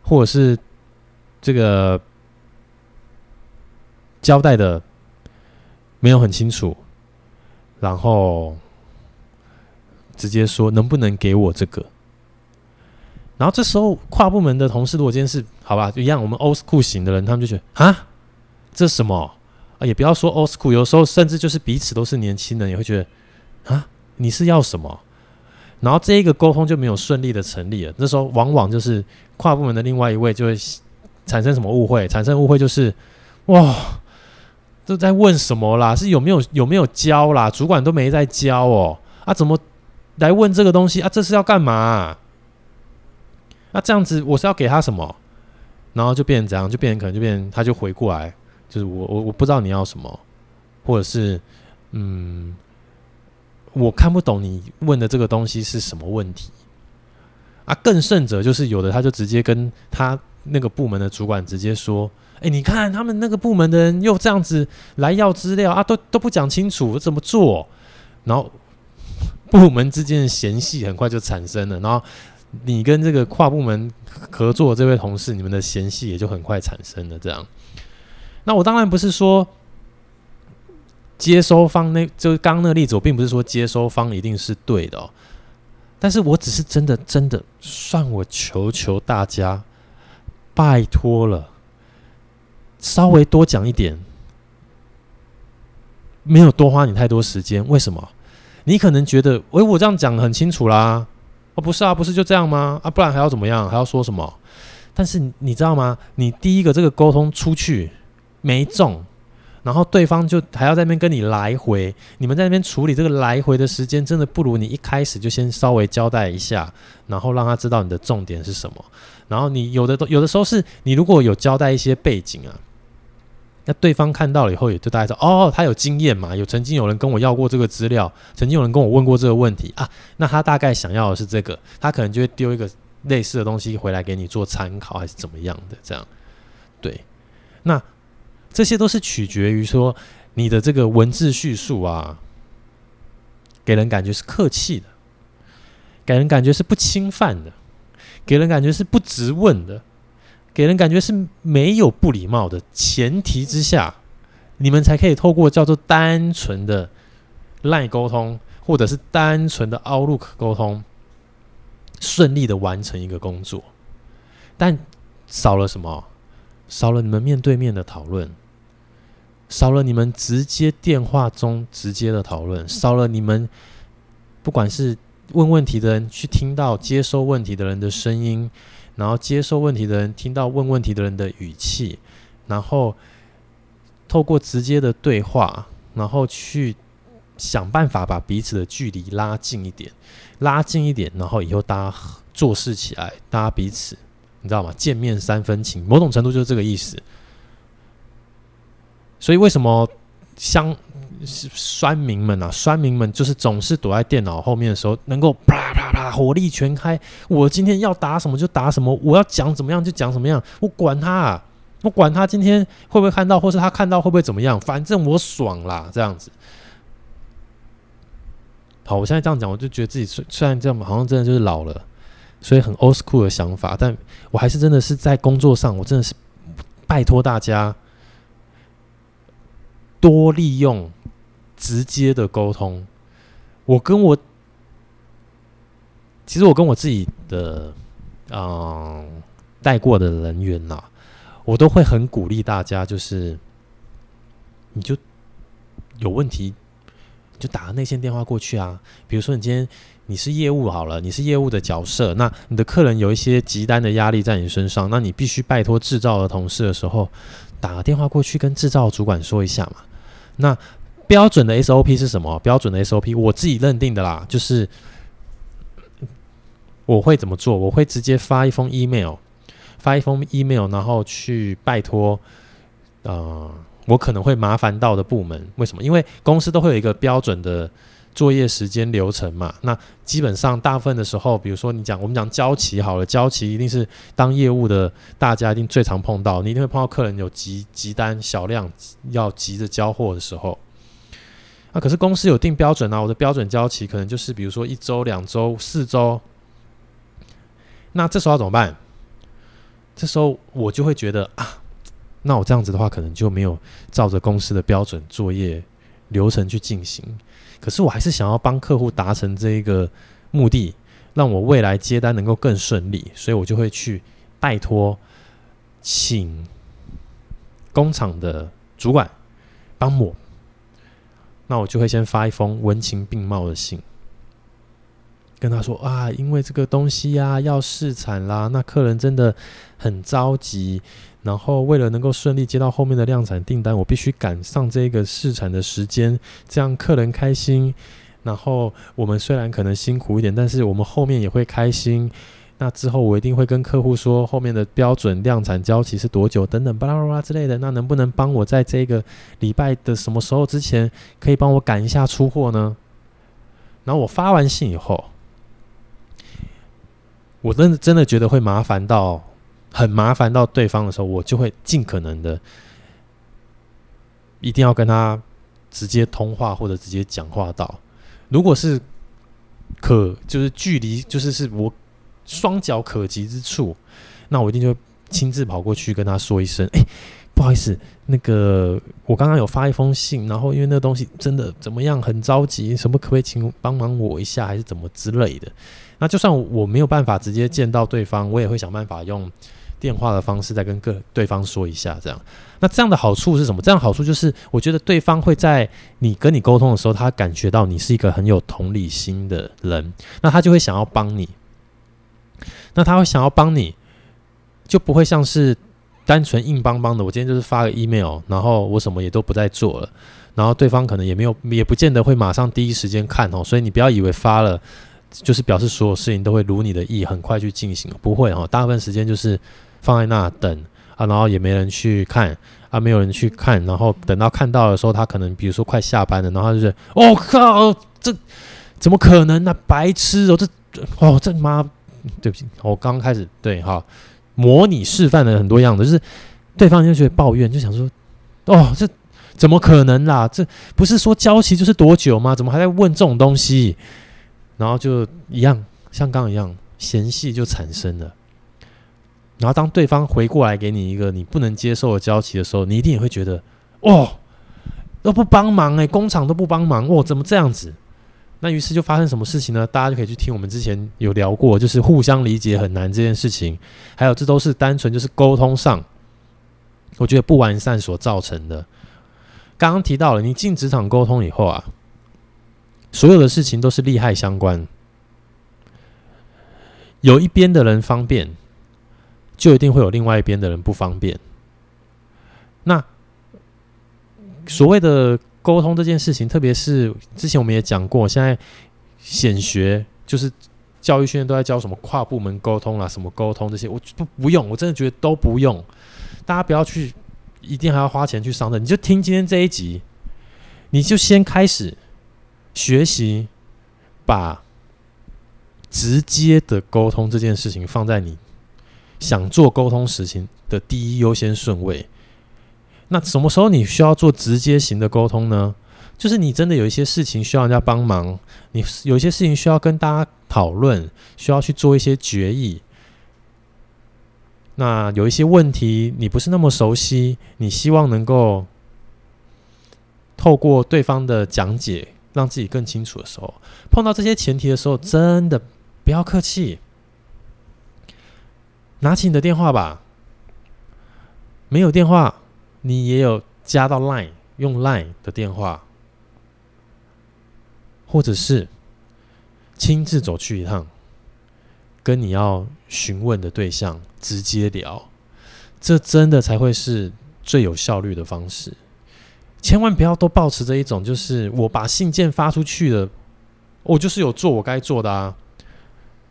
[0.00, 0.56] 或者是
[1.42, 2.00] 这个
[4.22, 4.80] 交代的
[5.98, 6.76] 没有很清楚，
[7.80, 8.56] 然后
[10.16, 11.84] 直接说能不能给我这个，
[13.38, 18.06] 然后这时候跨部门的同事如果这件事好吧，就一样，我们 old school 型的人，他们就觉得啊，
[18.72, 19.30] 这是什么
[19.78, 19.86] 啊？
[19.86, 25.00] 也不要说 old school，有时候甚至就是彼此都是年轻人，也会觉得啊，你是要什么？
[25.80, 27.94] 然后这一个沟通就没有顺利的成立了。
[27.96, 29.02] 那时候往往就是
[29.38, 30.54] 跨部门的另外一位就会
[31.24, 32.94] 产生什么误会，产生误会就是，
[33.46, 33.74] 哇，
[34.90, 35.94] 都在问什么啦？
[35.94, 37.48] 是有没有有没有教啦？
[37.48, 39.56] 主管都没在教哦，啊，怎么
[40.16, 41.08] 来问这个东西啊？
[41.08, 42.18] 这是要干嘛啊？
[43.70, 45.14] 那这样子我是要给他什么？
[45.92, 46.68] 然后就变成怎样？
[46.68, 48.34] 就变成可能就变成他就回过来，
[48.68, 50.18] 就是我我我不知道你要什么，
[50.84, 51.40] 或者是
[51.92, 52.56] 嗯，
[53.72, 56.50] 我看不懂你问的这个东西是什么问题
[57.64, 57.72] 啊？
[57.80, 62.10] 更甚者就是有的他就直接跟他那个部门的主管直接说。
[62.40, 67.68] 哎，你看他们那个部门的人又这样子来要资料啊，都都不讲清楚怎么做，
[68.24, 68.50] 然后
[69.50, 72.02] 部门之间的嫌隙很快就产生了，然后
[72.64, 73.92] 你跟这个跨部门
[74.30, 77.18] 合作这位同事，你们的嫌隙也就很快产生了。
[77.18, 77.46] 这样，
[78.44, 79.46] 那我当然不是说
[81.18, 85.10] 接收方那，就刚刚那个例子，我并不是说接收方一定是对的哦，
[85.98, 89.62] 但是我只是真的真的算我求求大家，
[90.54, 91.49] 拜托了。
[92.80, 93.98] 稍微多讲一点，
[96.22, 97.66] 没有多花你太多时间。
[97.68, 98.08] 为什么？
[98.64, 101.06] 你可能觉得，诶，我这样讲很清楚啦。
[101.54, 102.80] 哦，不是啊，不是就这样吗？
[102.84, 103.68] 啊，不然还要怎么样？
[103.68, 104.32] 还要说什么？
[104.94, 105.96] 但是你知道吗？
[106.16, 107.90] 你第一个这个沟通出去
[108.42, 109.02] 没中，
[109.62, 116.72] 然后对方就还要在那边跟你来回，你们在那边处理这个来回的时间，真的不如你一开始就先稍微交代一下，
[117.06, 118.84] 然后让他知道你的重点是什么。
[119.26, 122.54] 然后你有的都有的时候是你如果有交代一些背景啊。
[123.66, 129.88] 那对方看到了以后，也就大概说：“哦，他有经验嘛，有曾经有人跟我要过这个资料，曾经有人跟我问过这个问题啊。
[130.16, 132.68] 那他大概想要的是这个，他可能就会丢一个
[133.02, 135.76] 类似的东西回来给你做参考，还是怎么样的？
[135.82, 136.04] 这样，
[136.80, 137.04] 对。
[137.64, 137.80] 那
[138.50, 139.94] 这些都是取决于说
[140.34, 142.18] 你的这个文字叙述啊，
[143.64, 144.86] 给人感觉是客气的，
[146.06, 147.52] 给人感觉是不侵犯的，
[148.24, 149.82] 给人感觉是不质问的。”
[150.60, 153.94] 给人感觉是没有不礼貌的前提之下，
[154.58, 156.90] 你们才可以透过叫做单纯的
[157.62, 160.84] 赖沟通，或者是单纯的 Outlook 沟通，
[161.98, 163.64] 顺利的完成一个工作。
[164.58, 164.78] 但
[165.26, 166.04] 少了什么？
[166.68, 168.30] 少了你们面对面的讨论，
[169.48, 173.48] 少了你们直接电话中直接的讨论，少了你们
[174.42, 174.94] 不管是
[175.32, 178.50] 问问题的人去听到接收问题的人的声音。
[179.00, 181.98] 然后接受问题的人听到问问题的人的语气，
[182.46, 182.94] 然后
[184.06, 186.76] 透过直接的对话，然后去
[187.38, 189.90] 想办法把彼此的距离拉近一点，
[190.40, 191.96] 拉近一点，然后以后大家
[192.34, 193.96] 做事起来，大家彼此
[194.42, 194.70] 你知道吗？
[194.76, 197.02] 见面三分情，某种程度就是这个意思。
[199.18, 199.88] 所以为什么
[200.36, 200.76] 相？
[201.26, 206.98] 是酸民们啊，酸民们就是总是躲在电脑后面的时候，能够啪啪啪火力全开。
[207.28, 211.44] 我今天要打什么就打什么，我要讲怎么样就讲怎么样，我管他啊，
[211.82, 216.30] 我管他今天会不会看到，或是他看到会不会怎么样，反正我爽啦，这样子。
[218.86, 221.84] 好，我现在这样讲，我就觉得自己虽虽然这样，好像真的就是老了，
[222.40, 223.94] 所以很 old school 的想法，但
[224.30, 226.14] 我还是真的是在工作上，我真的是
[226.86, 227.76] 拜托大家
[230.00, 230.90] 多利用。
[231.60, 232.86] 直接的沟通，
[233.66, 234.16] 我跟我
[236.24, 237.70] 其实我跟我自己的
[238.30, 239.06] 嗯
[239.62, 240.82] 带过的人员呐、
[241.44, 243.38] 我都会很鼓励大家，就是
[244.72, 244.96] 你就
[245.98, 246.54] 有问题
[247.38, 248.80] 就打个内线电话过去啊。
[249.06, 249.68] 比如说你今天
[250.06, 257.10] 你是业务好了，你是业务的角色，那你的客人有一些急单的压力在你身上，那你必须拜托制造的同事的时候，
[257.60, 259.76] 打个电话过去跟制造主管说一下嘛。
[260.36, 260.56] 那
[261.10, 262.38] 标准的 SOP 是什么？
[262.38, 264.68] 标准的 SOP 我自己认定的啦，就是
[266.86, 267.58] 我会怎么做？
[267.58, 269.16] 我会直接发一封 email，
[269.80, 272.16] 发一封 email，然后去拜托，
[273.02, 273.50] 呃，
[273.86, 275.48] 我可能会麻烦到的部门。
[275.56, 275.82] 为什么？
[275.82, 277.68] 因为公司都会有一个标准的
[278.14, 279.52] 作业时间流程嘛。
[279.62, 288.70] 那基本上大部分的时候，比如说你讲我们讲交期好了，交期一定是当业务的大家一定最常碰到，你一定会碰到客人有急急单小量
[289.10, 290.56] 要急着交货的时候。
[291.72, 296.20] 啊，可是公司有定标准啊，我的标准交期可能就是比如说一周、两周、四周。
[297.92, 298.76] 那这时候要怎么办？
[299.96, 301.58] 这时候我就会觉得啊，
[302.22, 303.58] 那我这样子的话，可能就没有
[303.90, 305.62] 照着公司的标准作业
[306.08, 307.04] 流程去进行。
[307.60, 309.88] 可是我还是想要帮客户达成这一个
[310.30, 310.74] 目的，
[311.14, 314.00] 让我未来接单能够更顺利，所以我就会去
[314.38, 314.98] 拜托，
[315.82, 316.46] 请
[317.72, 319.10] 工厂的主管
[319.78, 320.14] 帮我。
[321.50, 323.80] 那我就会先发一封文情并茂的信，
[325.40, 329.34] 跟他说啊，因为这个东西呀、要试产啦，那客人真的
[329.76, 330.80] 很着急，
[331.24, 337.74] 然后为了能够顺利接到后面的量产订单，我必须赶上这个试产的时间，这样客人开心，
[338.22, 342.08] 然后我们虽然可能辛苦一点，但是我们后面也会开心。
[342.62, 347.56] 那之后我一定会跟客户说后面的标准量产交期是多久等等巴拉巴拉之类的。
[347.56, 349.02] 那能不能帮我在这个
[349.38, 352.76] 礼拜的什么时候之前可以帮我赶一下出货呢？
[353.84, 355.06] 然后我发完信以后，
[357.40, 359.24] 我真的真的觉得会麻烦到
[359.72, 362.38] 很麻烦到对方的时候，我就会尽可能的
[364.42, 365.18] 一定要跟他
[365.70, 367.80] 直接通话或者直接讲话到。
[368.28, 368.78] 如果是
[369.80, 371.72] 可就是距离就是是我。
[372.30, 373.76] 双脚可及之处，
[374.28, 374.74] 那我一定就
[375.08, 376.80] 亲自跑过去跟他说一声：“哎、
[377.34, 385.50] 不好意思，那个我刚刚有发一封信，然后因为那个东西真的怎么样，很着急，什么可不可以请帮忙我一下，还是怎么之类的？
[385.98, 389.28] 那就算我没有办法直接见到对方，我也会想办法用
[389.80, 391.98] 电话的方式再跟个对方说一下。
[392.00, 392.20] 这样，
[392.60, 393.60] 那这样的好处是什么？
[393.60, 401.28] 这样好处就是，我觉得对方会在你跟你沟通的时候，他感觉到你是一个很有同理心的人，那他就会想要帮你。”
[402.74, 403.74] 那他会想要帮你，
[404.66, 405.56] 就不会像是
[406.06, 407.04] 单纯硬邦邦的。
[407.04, 409.88] 我今天就是发个 email，然后我什么也都不再做了，
[410.34, 413.42] 然后对方可能也没有，也不见得会马上第一时间看哦。
[413.44, 414.60] 所以你不要以为发了
[415.10, 418.46] 就是表示所有事情都会如你的意，很快去进行，不会哦。
[418.50, 419.38] 大部分时间就是
[419.82, 420.64] 放在那等
[420.96, 422.36] 啊，然后也没人去看
[422.70, 428.14] 啊，没有人去看，然后等到看到的时候，他可能比如说快下班了，然后他就是，哦靠，这
[428.78, 429.52] 怎么可能呢？
[429.66, 430.46] 白痴哦，这
[431.00, 431.68] 哦这妈。
[432.20, 433.84] 对不起，我刚开始对哈，
[434.34, 436.00] 模拟示范了很多样子，就是
[436.56, 437.90] 对方就觉得抱怨，就想说，
[438.46, 438.88] 哦，这
[439.34, 440.28] 怎么可能啦？
[440.28, 442.34] 这不是说交期就是多久吗？
[442.34, 443.76] 怎么还在问这种东西？
[444.56, 448.14] 然后就一样，像刚刚一样，嫌隙就产生了。
[449.38, 453.42] 然后当对方回过来给你一个你不能接受的交期的时候，你一定也会觉得，
[453.80, 454.06] 哦，
[455.00, 457.72] 都不帮忙哎，工厂都不帮忙，哦，怎么这样子？
[458.42, 459.66] 那于是就发生什么事情呢？
[459.66, 463.58] 大家就可以去听我们之前有聊过，就是互相理解很难这件事情，
[463.94, 465.84] 还有这都是单纯就是沟通上，
[466.96, 468.64] 我觉得不完善所造成的。
[469.58, 471.62] 刚刚提到了，你进职场沟通以后啊，
[472.90, 474.66] 所有的事情都是利害相关，
[477.02, 478.34] 有一边的人方便，
[479.36, 481.18] 就一定会有另外一边的人不方便。
[482.64, 482.82] 那
[484.46, 485.18] 所谓的。
[485.42, 488.36] 沟通这件事情，特别是之前我们也讲过，现在
[488.98, 490.30] 显学就是
[490.80, 495.64] 教育训练都在教什么跨部门沟通啦，什么沟通这些，我不不用，我真的觉得都不用。
[496.26, 496.92] 大家不要去，
[497.40, 499.80] 一定还要花钱去上的，你就听今天这一集，
[500.70, 501.76] 你就先开始
[502.54, 503.28] 学习，
[504.04, 504.42] 把
[505.70, 508.18] 直接的沟通这件事情放在你
[508.98, 511.88] 想做沟通事情的第一优先顺位。
[512.92, 515.54] 那什么时候你需要做直接型的沟通呢？
[515.96, 518.18] 就是你真的有一些事情需要人家帮忙，
[518.52, 522.62] 你有一些事情需要跟大家讨论，需要去做一些决议。
[524.56, 528.46] 那有一些问题你不是那么熟悉，你希望能够
[530.16, 533.34] 透过对方的讲解让自己更清楚的时候，
[533.70, 535.40] 碰到这些前提的时候，真的
[535.84, 536.58] 不要客气，
[538.80, 539.82] 拿起你的电话吧。
[541.50, 542.16] 没有电话。
[542.62, 545.64] 你也有加到 Line 用 Line 的电话，
[547.86, 548.48] 或者是
[549.56, 550.66] 亲自走去一趟，
[551.82, 554.88] 跟你要询问的对象直接聊，
[555.60, 556.92] 这真的才会是
[557.22, 558.54] 最有效率的方式。
[559.42, 562.88] 千万不要都抱持着一种，就是我把信件发出去了，
[563.62, 565.16] 我就是有做我该做的啊。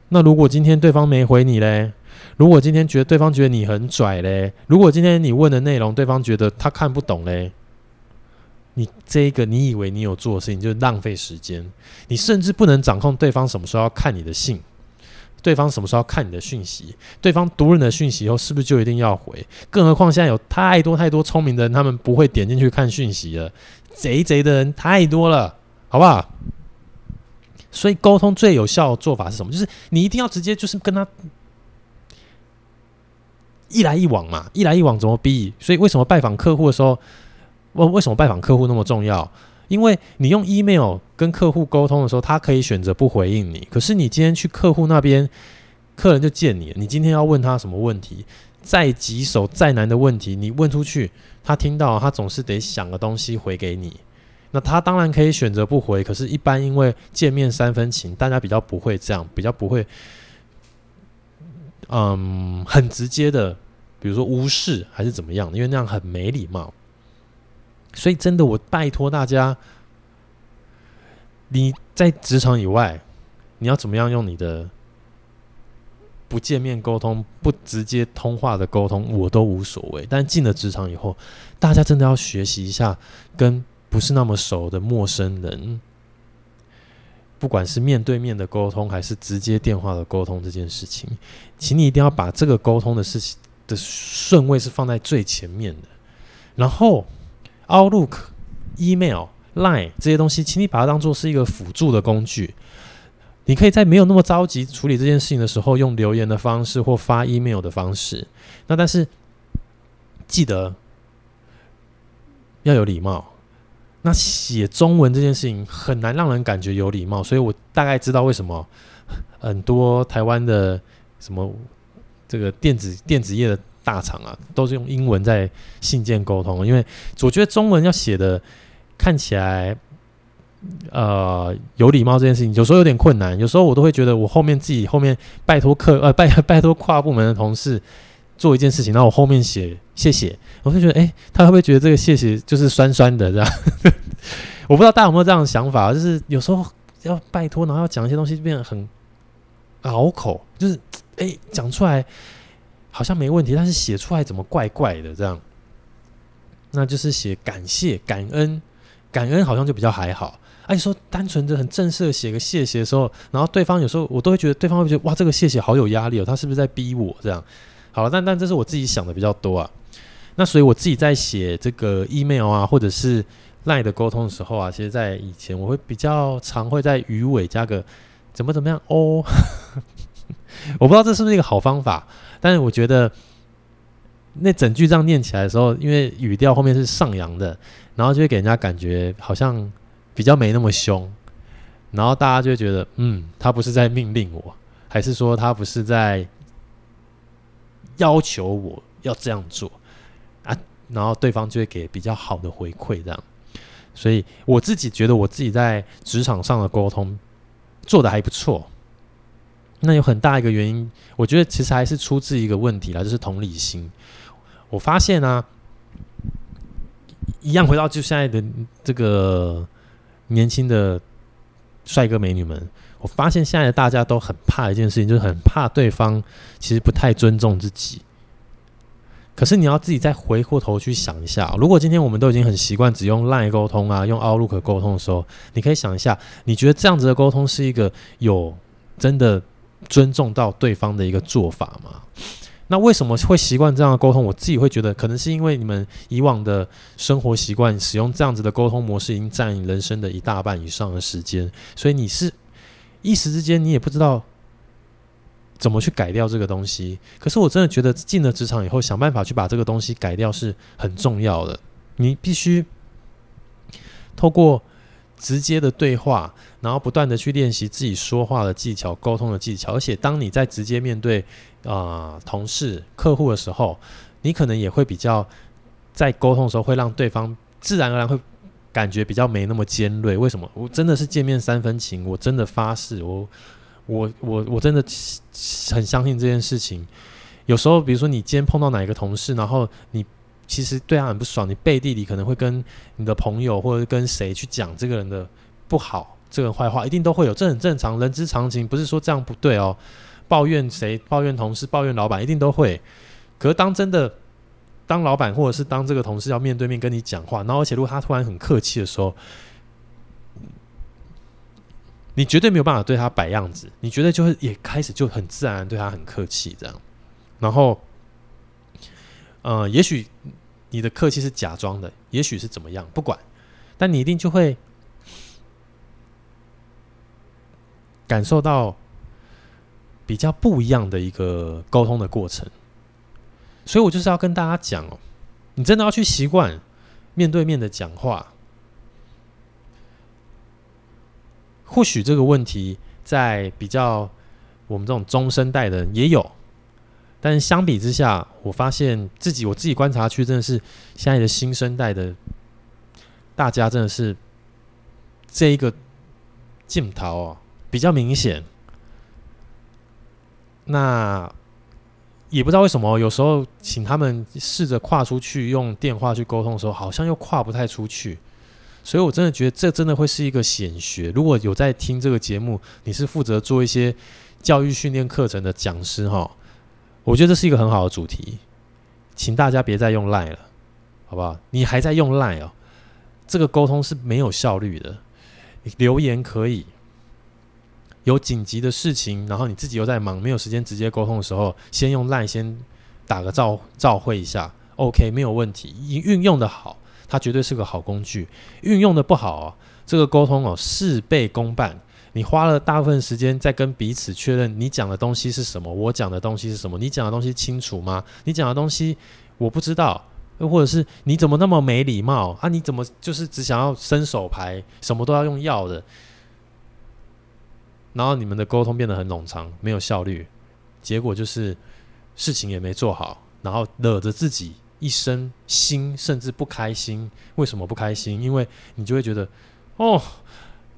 [0.09, 1.91] 那如果今天对方没回你嘞？
[2.39, 7.51] 如果今天觉得对方觉得你很拽嘞，如果今天你问的内容对方觉得他看不懂嘞，
[8.75, 11.69] 你这个你以为你有做的事情就是浪费时间，
[12.07, 14.57] 你甚至不能掌控对方什么时候要看你的信，
[15.41, 19.45] 对方什么时候要看你的讯息，对方读了你的讯息以后是不是就一定要回？
[19.69, 23.51] 更何况现在有太多太多聪明的人，他们不会点进去看讯息了，
[23.93, 25.53] 贼贼的人太多了，
[25.89, 26.25] 好不好？
[27.69, 29.51] 所以沟通最有效的做法是什么？
[29.51, 31.05] 就是你一定要直接就是跟他。
[33.69, 35.53] 一来一往嘛，一来一往怎么比？
[35.59, 36.97] 所以为什么拜访客户的时候，
[37.73, 39.29] 为为什么拜访客户那么重要？
[39.67, 43.67] 因为你用 email 跟客户沟通的时候，他可以选择不回应你。
[43.69, 45.29] 可是你今天去客户那边，
[45.95, 48.25] 客人就见你，你今天要问他什么问题，
[48.61, 51.11] 再棘手再难的问题，你问出去，
[51.43, 53.93] 他听到他总是得想个东西回给你。
[54.51, 59.85] 那他当然可以选择不回，可是，一般因为见面三分情，大家比较不会这样，比较不会，
[61.89, 63.55] 嗯，很直接的，
[63.99, 66.73] 比如说无视还是怎么样，因为那样很没礼貌。
[67.93, 69.57] 所以，真的，我拜托大家，
[71.49, 73.01] 你在职场以外，
[73.57, 74.69] 你要怎么样用你的
[76.27, 80.05] 不见面沟通、不直接通话的沟通，我都无所谓。
[80.09, 81.17] 但进了职场以后，
[81.59, 82.97] 大家真的要学习一下
[83.35, 83.63] 跟。
[83.91, 85.81] 不是那么熟的陌生人，
[87.39, 91.09] 不管是面对面的沟通，还是直接电话的沟通，这件事情，
[91.57, 95.87] 请你一定要把这个沟通的事情的顺位是放在最前面的。
[96.55, 97.07] 然后
[97.67, 98.17] ，Outlook、
[98.75, 102.53] Email、Line 这些东西，请你把它当做是一个辅助的工具。
[103.45, 108.27] 你可以在没有那么着急处理这件事情的时候，用留言的方式或发 Email 的方式。
[108.67, 109.07] 那但是
[110.27, 110.75] 记得
[112.63, 113.28] 要有礼貌。
[114.01, 118.65] 那写中文这件事情很难让人感觉有礼貌，所以我大概知道为什么
[119.39, 120.79] 很多台湾的
[121.19, 121.51] 什么
[122.27, 125.49] 这个电子电子业的大厂啊，都是用英文在
[125.81, 126.85] 信件沟通，因为
[127.21, 128.41] 我觉得中文要写的
[128.97, 129.75] 看起来
[130.91, 137.81] 呃有礼貌这件事情，有时候有点困难，有时候我都会觉得我后面自己后面拜托客呃拜拜托跨部门的同事。
[138.37, 140.33] 做一件事情，然后我后面写谢谢，
[140.63, 143.47] 我就觉得，哎、他会不会觉得这个谢谢就是酸酸的这样？
[144.69, 146.65] 我不知道大家有没有这样的想法，就是有时候
[147.01, 148.87] 要拜托，然后要讲一些东西，就变得很
[149.81, 150.79] 拗口，就是
[151.17, 152.05] 哎，讲、出来
[152.91, 155.37] 好像没问题，但是写出来怎么怪怪的这样？
[156.71, 158.61] 那就是写感谢、感恩、
[159.11, 160.39] 感恩，好像就比较还好。
[160.67, 167.43] 哎、啊，说单纯的很正式的写个谢谢的时候，然后对方有时候我都会觉得对方会觉得哇，这个谢谢好有压力哦，他是不是在逼我这样？
[167.91, 169.69] 好了，但但这是我自己想的比较多啊。
[170.39, 173.21] 那所以我自己在写这个 email 啊，或者是
[173.65, 177.83] line 的沟通的时候啊，其实，在以前我会比较常会在鱼尾加个
[178.31, 179.21] 怎么怎么样哦。
[180.79, 182.07] 我不知道这是不是一个好方法，
[182.39, 183.11] 但是我觉得
[184.35, 187.57] 那整句这样念起来的时候，因为语调后面是上扬的，
[187.97, 189.69] 然后就会给人家感觉好像
[190.15, 191.11] 比较没那么凶，
[191.91, 194.55] 然后大家就会觉得，嗯，他不是在命令我，
[194.87, 196.25] 还是说他不是在。
[197.97, 199.69] 要求我要这样做，
[200.91, 203.23] 然后对方就会给比较好的回馈，这样。
[203.93, 207.17] 所以我自己觉得我自己在职场上的沟通
[207.81, 208.65] 做得还不错。
[209.81, 213.89] 那有很大一个原因，我觉得其实还是出自一个问题啦，就是同理心。
[214.69, 215.45] 我发现啊，
[217.41, 218.43] 一样回到就现在的
[218.83, 219.67] 这个
[220.27, 220.99] 年轻的
[221.85, 222.69] 帅哥美女们。
[222.99, 226.21] 我发现现在的大家都很怕一件事情，就是很怕对方
[226.59, 228.01] 其实不太尊重自己。
[229.39, 238.53] 可是你要自己再回过头去想一下，如果今天我们都已经很习惯只用 LINE 沟通啊，用 Outlook 沟通的时候，你可以想一下，你觉得这样子的沟通是一个有
[238.97, 239.41] 真的
[239.87, 242.01] 尊重到对方的一个做法吗？
[242.67, 244.25] 那为什么会习惯这样的沟通？
[244.25, 246.67] 我自己会觉得，可能是因为你们以往的
[246.97, 252.29] 生活习惯使用这样子的沟通模式，已经占你人生的一大半以上的时间，所以你是。
[253.01, 254.21] 一时之间，你也不知道
[255.59, 256.97] 怎么去改掉这个东西。
[257.19, 261.59] 可是我真的觉得，进了职场以后，想办法去把这个东西改掉是很重要的。
[261.97, 262.65] 你必须
[264.15, 264.59] 透过
[265.15, 269.73] 直接的对话，然后不断的去练习自己说话的技巧、沟通的技巧。
[269.73, 271.23] 而且，当你在直接面对
[271.65, 273.77] 啊、同事、客户的时候，
[274.23, 275.27] 你可能也会比较
[275.93, 278.19] 在沟通的时候，会让对方自然而然会。
[278.71, 280.47] 感觉比较没那么尖锐，为什么？
[280.53, 283.27] 我真的是见面三分情，我真的发誓，我
[283.89, 284.81] 我我我真的
[285.73, 286.87] 很相信这件事情。
[287.47, 290.05] 有时候，比如说你今天碰到哪一个同事，然后你
[290.45, 292.63] 其实对他很不爽，你背地里可能会跟
[292.97, 295.27] 你的朋友或者跟谁去讲这个人的
[295.67, 299.75] 不好，这个坏话，一定都会有，这很正常，人之常情，不是说这样不对哦。
[300.27, 300.97] 抱怨谁？
[301.09, 301.65] 抱怨同事？
[301.65, 302.21] 抱怨老板？
[302.21, 302.79] 一定都会。
[303.37, 304.13] 可是当真的。
[304.89, 309.15] 当老板或者是当这个同事要面对面跟你讲话，然后而且如果他突然很客气的时候，
[312.19, 316.81] 你绝对没有办法对他摆样子，你绝对就会也开始就很自然对他很客气这样，
[317.39, 317.79] 然后，
[319.41, 320.05] 呃，也许
[320.69, 323.17] 你的客气是假装的，也许是怎么样，不管，
[323.77, 324.57] 但你一定就会
[328.05, 328.75] 感受到
[330.05, 332.45] 比较不一样的一个沟通的过程。
[333.65, 334.99] 所以我就是要跟大家讲哦，
[335.55, 336.59] 你真的要去习惯
[337.13, 338.33] 面对面的讲话。
[341.69, 344.09] 或许这个问题在比较
[344.67, 346.31] 我们这种中生代的人也有，
[347.21, 350.59] 但相比之下，我发现自己我自己观察去，真的是
[350.95, 352.13] 现在的新生代的
[353.35, 354.15] 大家真的是
[355.31, 355.71] 这一个
[356.67, 357.37] 镜头哦
[357.69, 358.43] 比较明显。
[360.65, 361.31] 那
[362.29, 368.17] 也不知道为什么，有时候请他们试着跨出去用电话去沟通的时候，好像又跨不太出去。
[368.83, 371.11] 所以我真的觉得这真的会是一个显学。
[371.11, 373.95] 如果有在听这个节目，你是负责做一些
[374.41, 376.29] 教育训练课程的讲师哈，
[377.03, 378.37] 我觉得这是一个很好的主题，
[379.15, 380.39] 请大家别再用 Line 了，
[381.07, 381.37] 好不好？
[381.51, 382.51] 你还在用 Line 哦，
[383.27, 384.97] 这个沟通是没有效率的。
[385.77, 386.65] 留言可以。
[388.05, 392.57] 有紧急的事情，然后你自己又在忙，没有时间直接沟通的时候，先用 LINE 先
[393.05, 395.75] 打个照照会一下，OK，没有问题。
[396.03, 396.78] 运用的好，
[397.09, 398.25] 它绝对是个好工具；
[398.61, 399.55] 运用的不好啊，
[399.85, 401.77] 这个沟通哦事倍功半。
[402.13, 408.03] 你花了大部分时间在跟彼此确认你讲的东西是什么，我讲的东西是什么，你讲的东西清楚吗？
[408.23, 408.97] 你讲的东西
[409.37, 410.03] 我不知道，
[410.39, 412.49] 又或者是你怎么那么没礼貌啊？
[412.49, 415.83] 你怎么就是只想要伸手牌，什么都要用要的？
[417.93, 420.25] 然后你们的沟通变得很冗长，没有效率，
[420.81, 421.55] 结果就是
[422.15, 427.09] 事情也没做好，然后惹着自己一身心，甚至不开心。
[427.35, 428.21] 为什么不开心？
[428.21, 429.27] 因为你就会觉得，
[429.77, 430.01] 哦，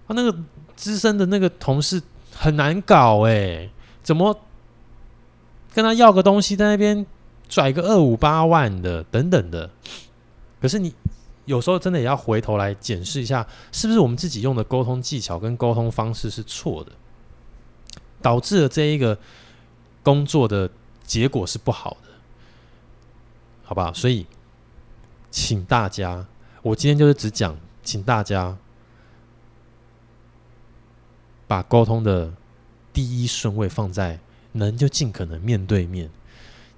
[0.07, 0.37] 他那个
[0.75, 2.01] 资深的那个同事
[2.35, 3.69] 很难搞哎，
[4.03, 4.39] 怎么
[5.73, 7.05] 跟他要个东西，在那边
[7.47, 9.69] 拽个二五八万的等等的。
[10.61, 10.93] 可是你
[11.45, 16.91] 有时候真的也要回头来检视一下，是不是我们自己用的沟通技巧跟沟通方式是错的？
[18.21, 19.17] 导致了这一个
[20.03, 20.69] 工作的
[21.03, 22.09] 结果是不好的，
[23.71, 23.89] 好吧？
[23.93, 24.27] 所以，
[25.29, 26.27] 请大家，
[26.61, 28.57] 我今天就是只讲，请大家
[31.47, 32.33] 把沟通的
[32.91, 34.19] 第一顺位放在
[34.51, 36.09] 能就尽可能面对面，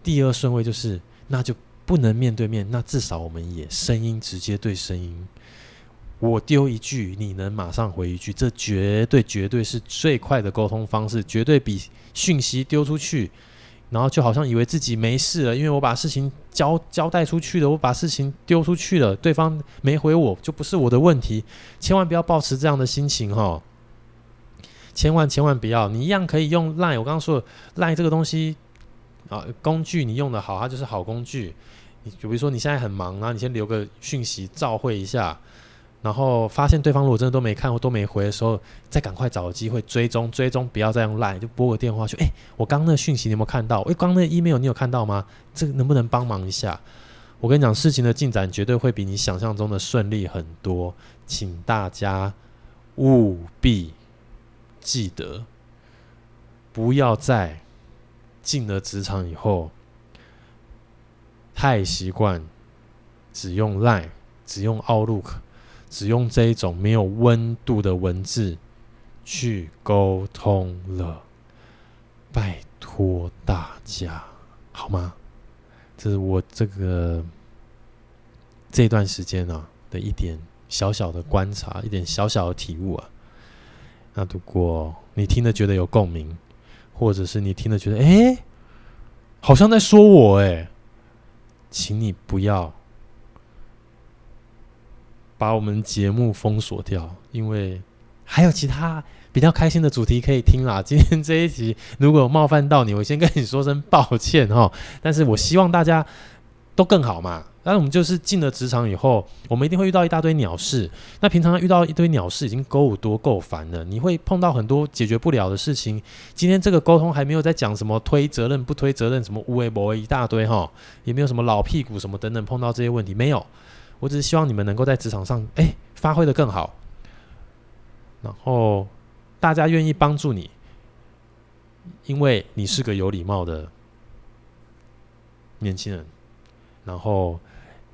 [0.04, 5.28] 第二顺位就是那就不能面对面，那至少我们也声音直接对声音。
[6.20, 11.82] 我丢一句，你能马上回一句，这绝对绝对是最快的沟通方式，绝对比
[12.14, 13.32] 讯息丢出去，
[13.94, 21.44] 然后就好像以为自己没事了，因为我把事情交交代出去了，我把事情丢出去了，对方没回我，就不是我的问题。
[21.80, 23.62] 千万不要抱持这样的心情哈，
[24.96, 28.56] 千万千万不要，你一样可以用 Line，我刚刚说的 Line 这个东西
[29.30, 31.54] 啊，工具你用的好，它就是好工具。
[32.04, 35.40] 你就比如说你现在很忙，然后你先留个讯息照会一下。
[36.04, 42.18] 然后发现对方如果真的都没看或都没回的时候，再赶快找个机会追踪追踪，不要再用 Line，就拨个电话去。
[42.18, 42.28] 哎，
[42.58, 43.80] 我刚刚那讯息你有没有看到？
[43.84, 45.26] 哎，刚刚那 email 你有看到吗？
[45.56, 46.78] 这个能不能帮忙一下？
[47.40, 50.94] 我跟你讲，事情的进展绝对会比你想象中的顺利很多，
[51.26, 52.34] 请大家
[52.98, 53.94] 务必
[54.82, 55.46] 记得，
[56.74, 57.62] 不要再
[58.42, 59.72] 进了职场以后
[61.56, 62.44] 太习惯
[63.32, 64.10] 只用 Line，
[64.46, 65.36] 只用 Outlook。
[65.94, 68.58] 只用这一种没有温度的文字
[69.24, 71.22] 去沟通了，
[72.32, 74.24] 拜托大家
[74.72, 75.14] 好吗？
[75.96, 77.24] 这是我这个
[78.72, 80.36] 这段时间啊的一点
[80.68, 83.08] 小小的观察，一点小小的体悟啊。
[84.16, 86.36] 那如果你听了觉得有共鸣，
[86.92, 88.44] 或者是你听了觉得哎，
[89.40, 90.68] 好像在说我哎，
[91.70, 92.74] 请你不要。
[95.38, 97.82] 把我们节目封锁掉，因为
[98.24, 100.82] 还有其他比较开心的主题可以听啦。
[100.86, 104.72] 今天这一集如果冒犯到你，我先跟你说声抱歉哈。
[105.02, 106.06] 但是我希望大家
[106.76, 107.44] 都更好嘛。
[107.66, 110.90] 那我们就是进了职场以后，我们一定会遇到一大堆鸟事。
[111.22, 116.02] 那平常遇到一堆鸟事已经够多够烦了，你会碰到很多解决不了的事情。
[116.34, 120.70] 今天这个沟通还没有在讲什么推责任不推责任，什么无为不为一大堆哈，
[121.06, 123.46] 也没有什么老屁股什么等等，碰到这些问题没有。
[124.04, 126.76] 我只是希望你们能够在职场上，哎、发挥得更好，
[128.22, 128.86] 然后
[129.40, 130.50] 大家愿意帮助你，
[132.06, 133.70] 因为你是个有礼貌的
[135.60, 136.06] 年轻人，
[136.84, 137.40] 然后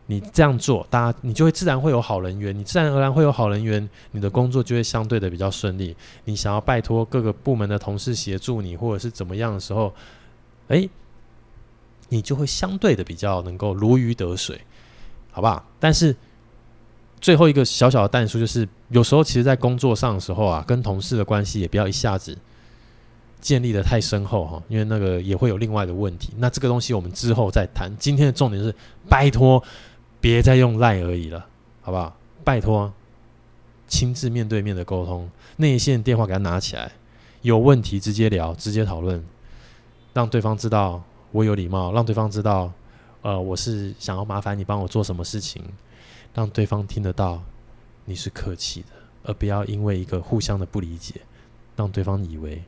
[0.07, 5.95] 你这样做，大家你就会自然会有好人缘，你自然而然会有好人缘，你的工作就会相对的比较顺利。
[6.25, 9.93] 你想要拜托各个部门的同事协助你，或者是怎么样的时候，
[10.69, 10.89] 哎、
[12.07, 14.59] 你就会相对的比较能够如鱼得水。
[15.31, 15.63] 好不好？
[15.79, 16.15] 但是
[17.21, 22.37] 最后一个小小的但书就是，有时候其实，在工作上的时候啊，跟同事的关系也不要一下子
[23.41, 26.33] 建立得太深厚哈，因为那个也会有另外的问题。
[26.37, 27.91] 那这个东西我们之后再谈。
[27.97, 28.73] 今天的重点是，
[29.09, 29.61] 拜托
[30.19, 31.45] 别再用赖而已了，
[31.81, 32.15] 好不好？
[32.43, 32.91] 拜托，
[33.87, 36.91] 亲自面对面的沟通，内线电话给他拿起来，
[37.41, 39.23] 有问题直接聊，直接讨论，
[40.13, 42.71] 让对方知道我有礼貌，让对方知道。
[43.21, 45.63] 呃，我是想要麻烦你帮我做什么事情，
[46.33, 47.41] 让对方听得到
[48.05, 48.87] 你是客气的。
[49.21, 51.21] 而不要因为一个互相的不理解，
[51.75, 52.63] 让对方以为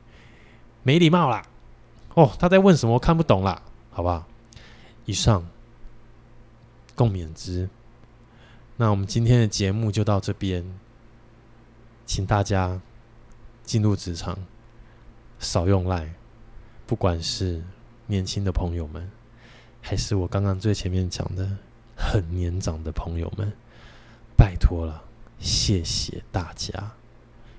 [0.82, 1.44] 没礼貌啦。
[2.14, 2.92] 哦，他在问什么？
[2.92, 4.26] 我看不懂啦，好不好？
[5.06, 5.44] 以上
[6.94, 7.68] 共勉之。
[8.76, 10.62] 那我们今天的节目就到这边，
[12.04, 12.78] 请大家
[13.64, 14.38] 进入职场，
[15.38, 16.12] 少用赖，
[16.86, 17.64] 不管是
[18.06, 19.10] 年轻的朋友们，
[19.82, 21.46] 还是我刚刚最前面讲的
[21.96, 23.52] 很年长的朋友们，
[24.36, 25.02] 拜托了，
[25.38, 26.92] 谢谢大家，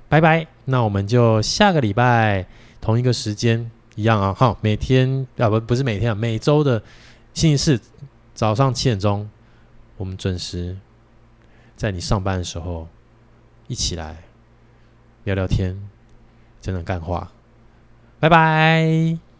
[0.09, 0.47] 拜拜。
[0.65, 2.47] 那我们就下个礼拜
[2.81, 6.81] 同一个时间一样啊，好，每天啊不不是每天啊，每周的
[7.33, 7.79] 星期四
[8.33, 9.29] 早上七点钟，
[9.97, 10.77] 我们准时
[11.75, 12.87] 在你上班的时候
[13.67, 14.23] 一起来
[15.25, 15.77] 聊聊天，
[16.61, 17.29] 讲讲干话，
[18.19, 19.32] 拜拜。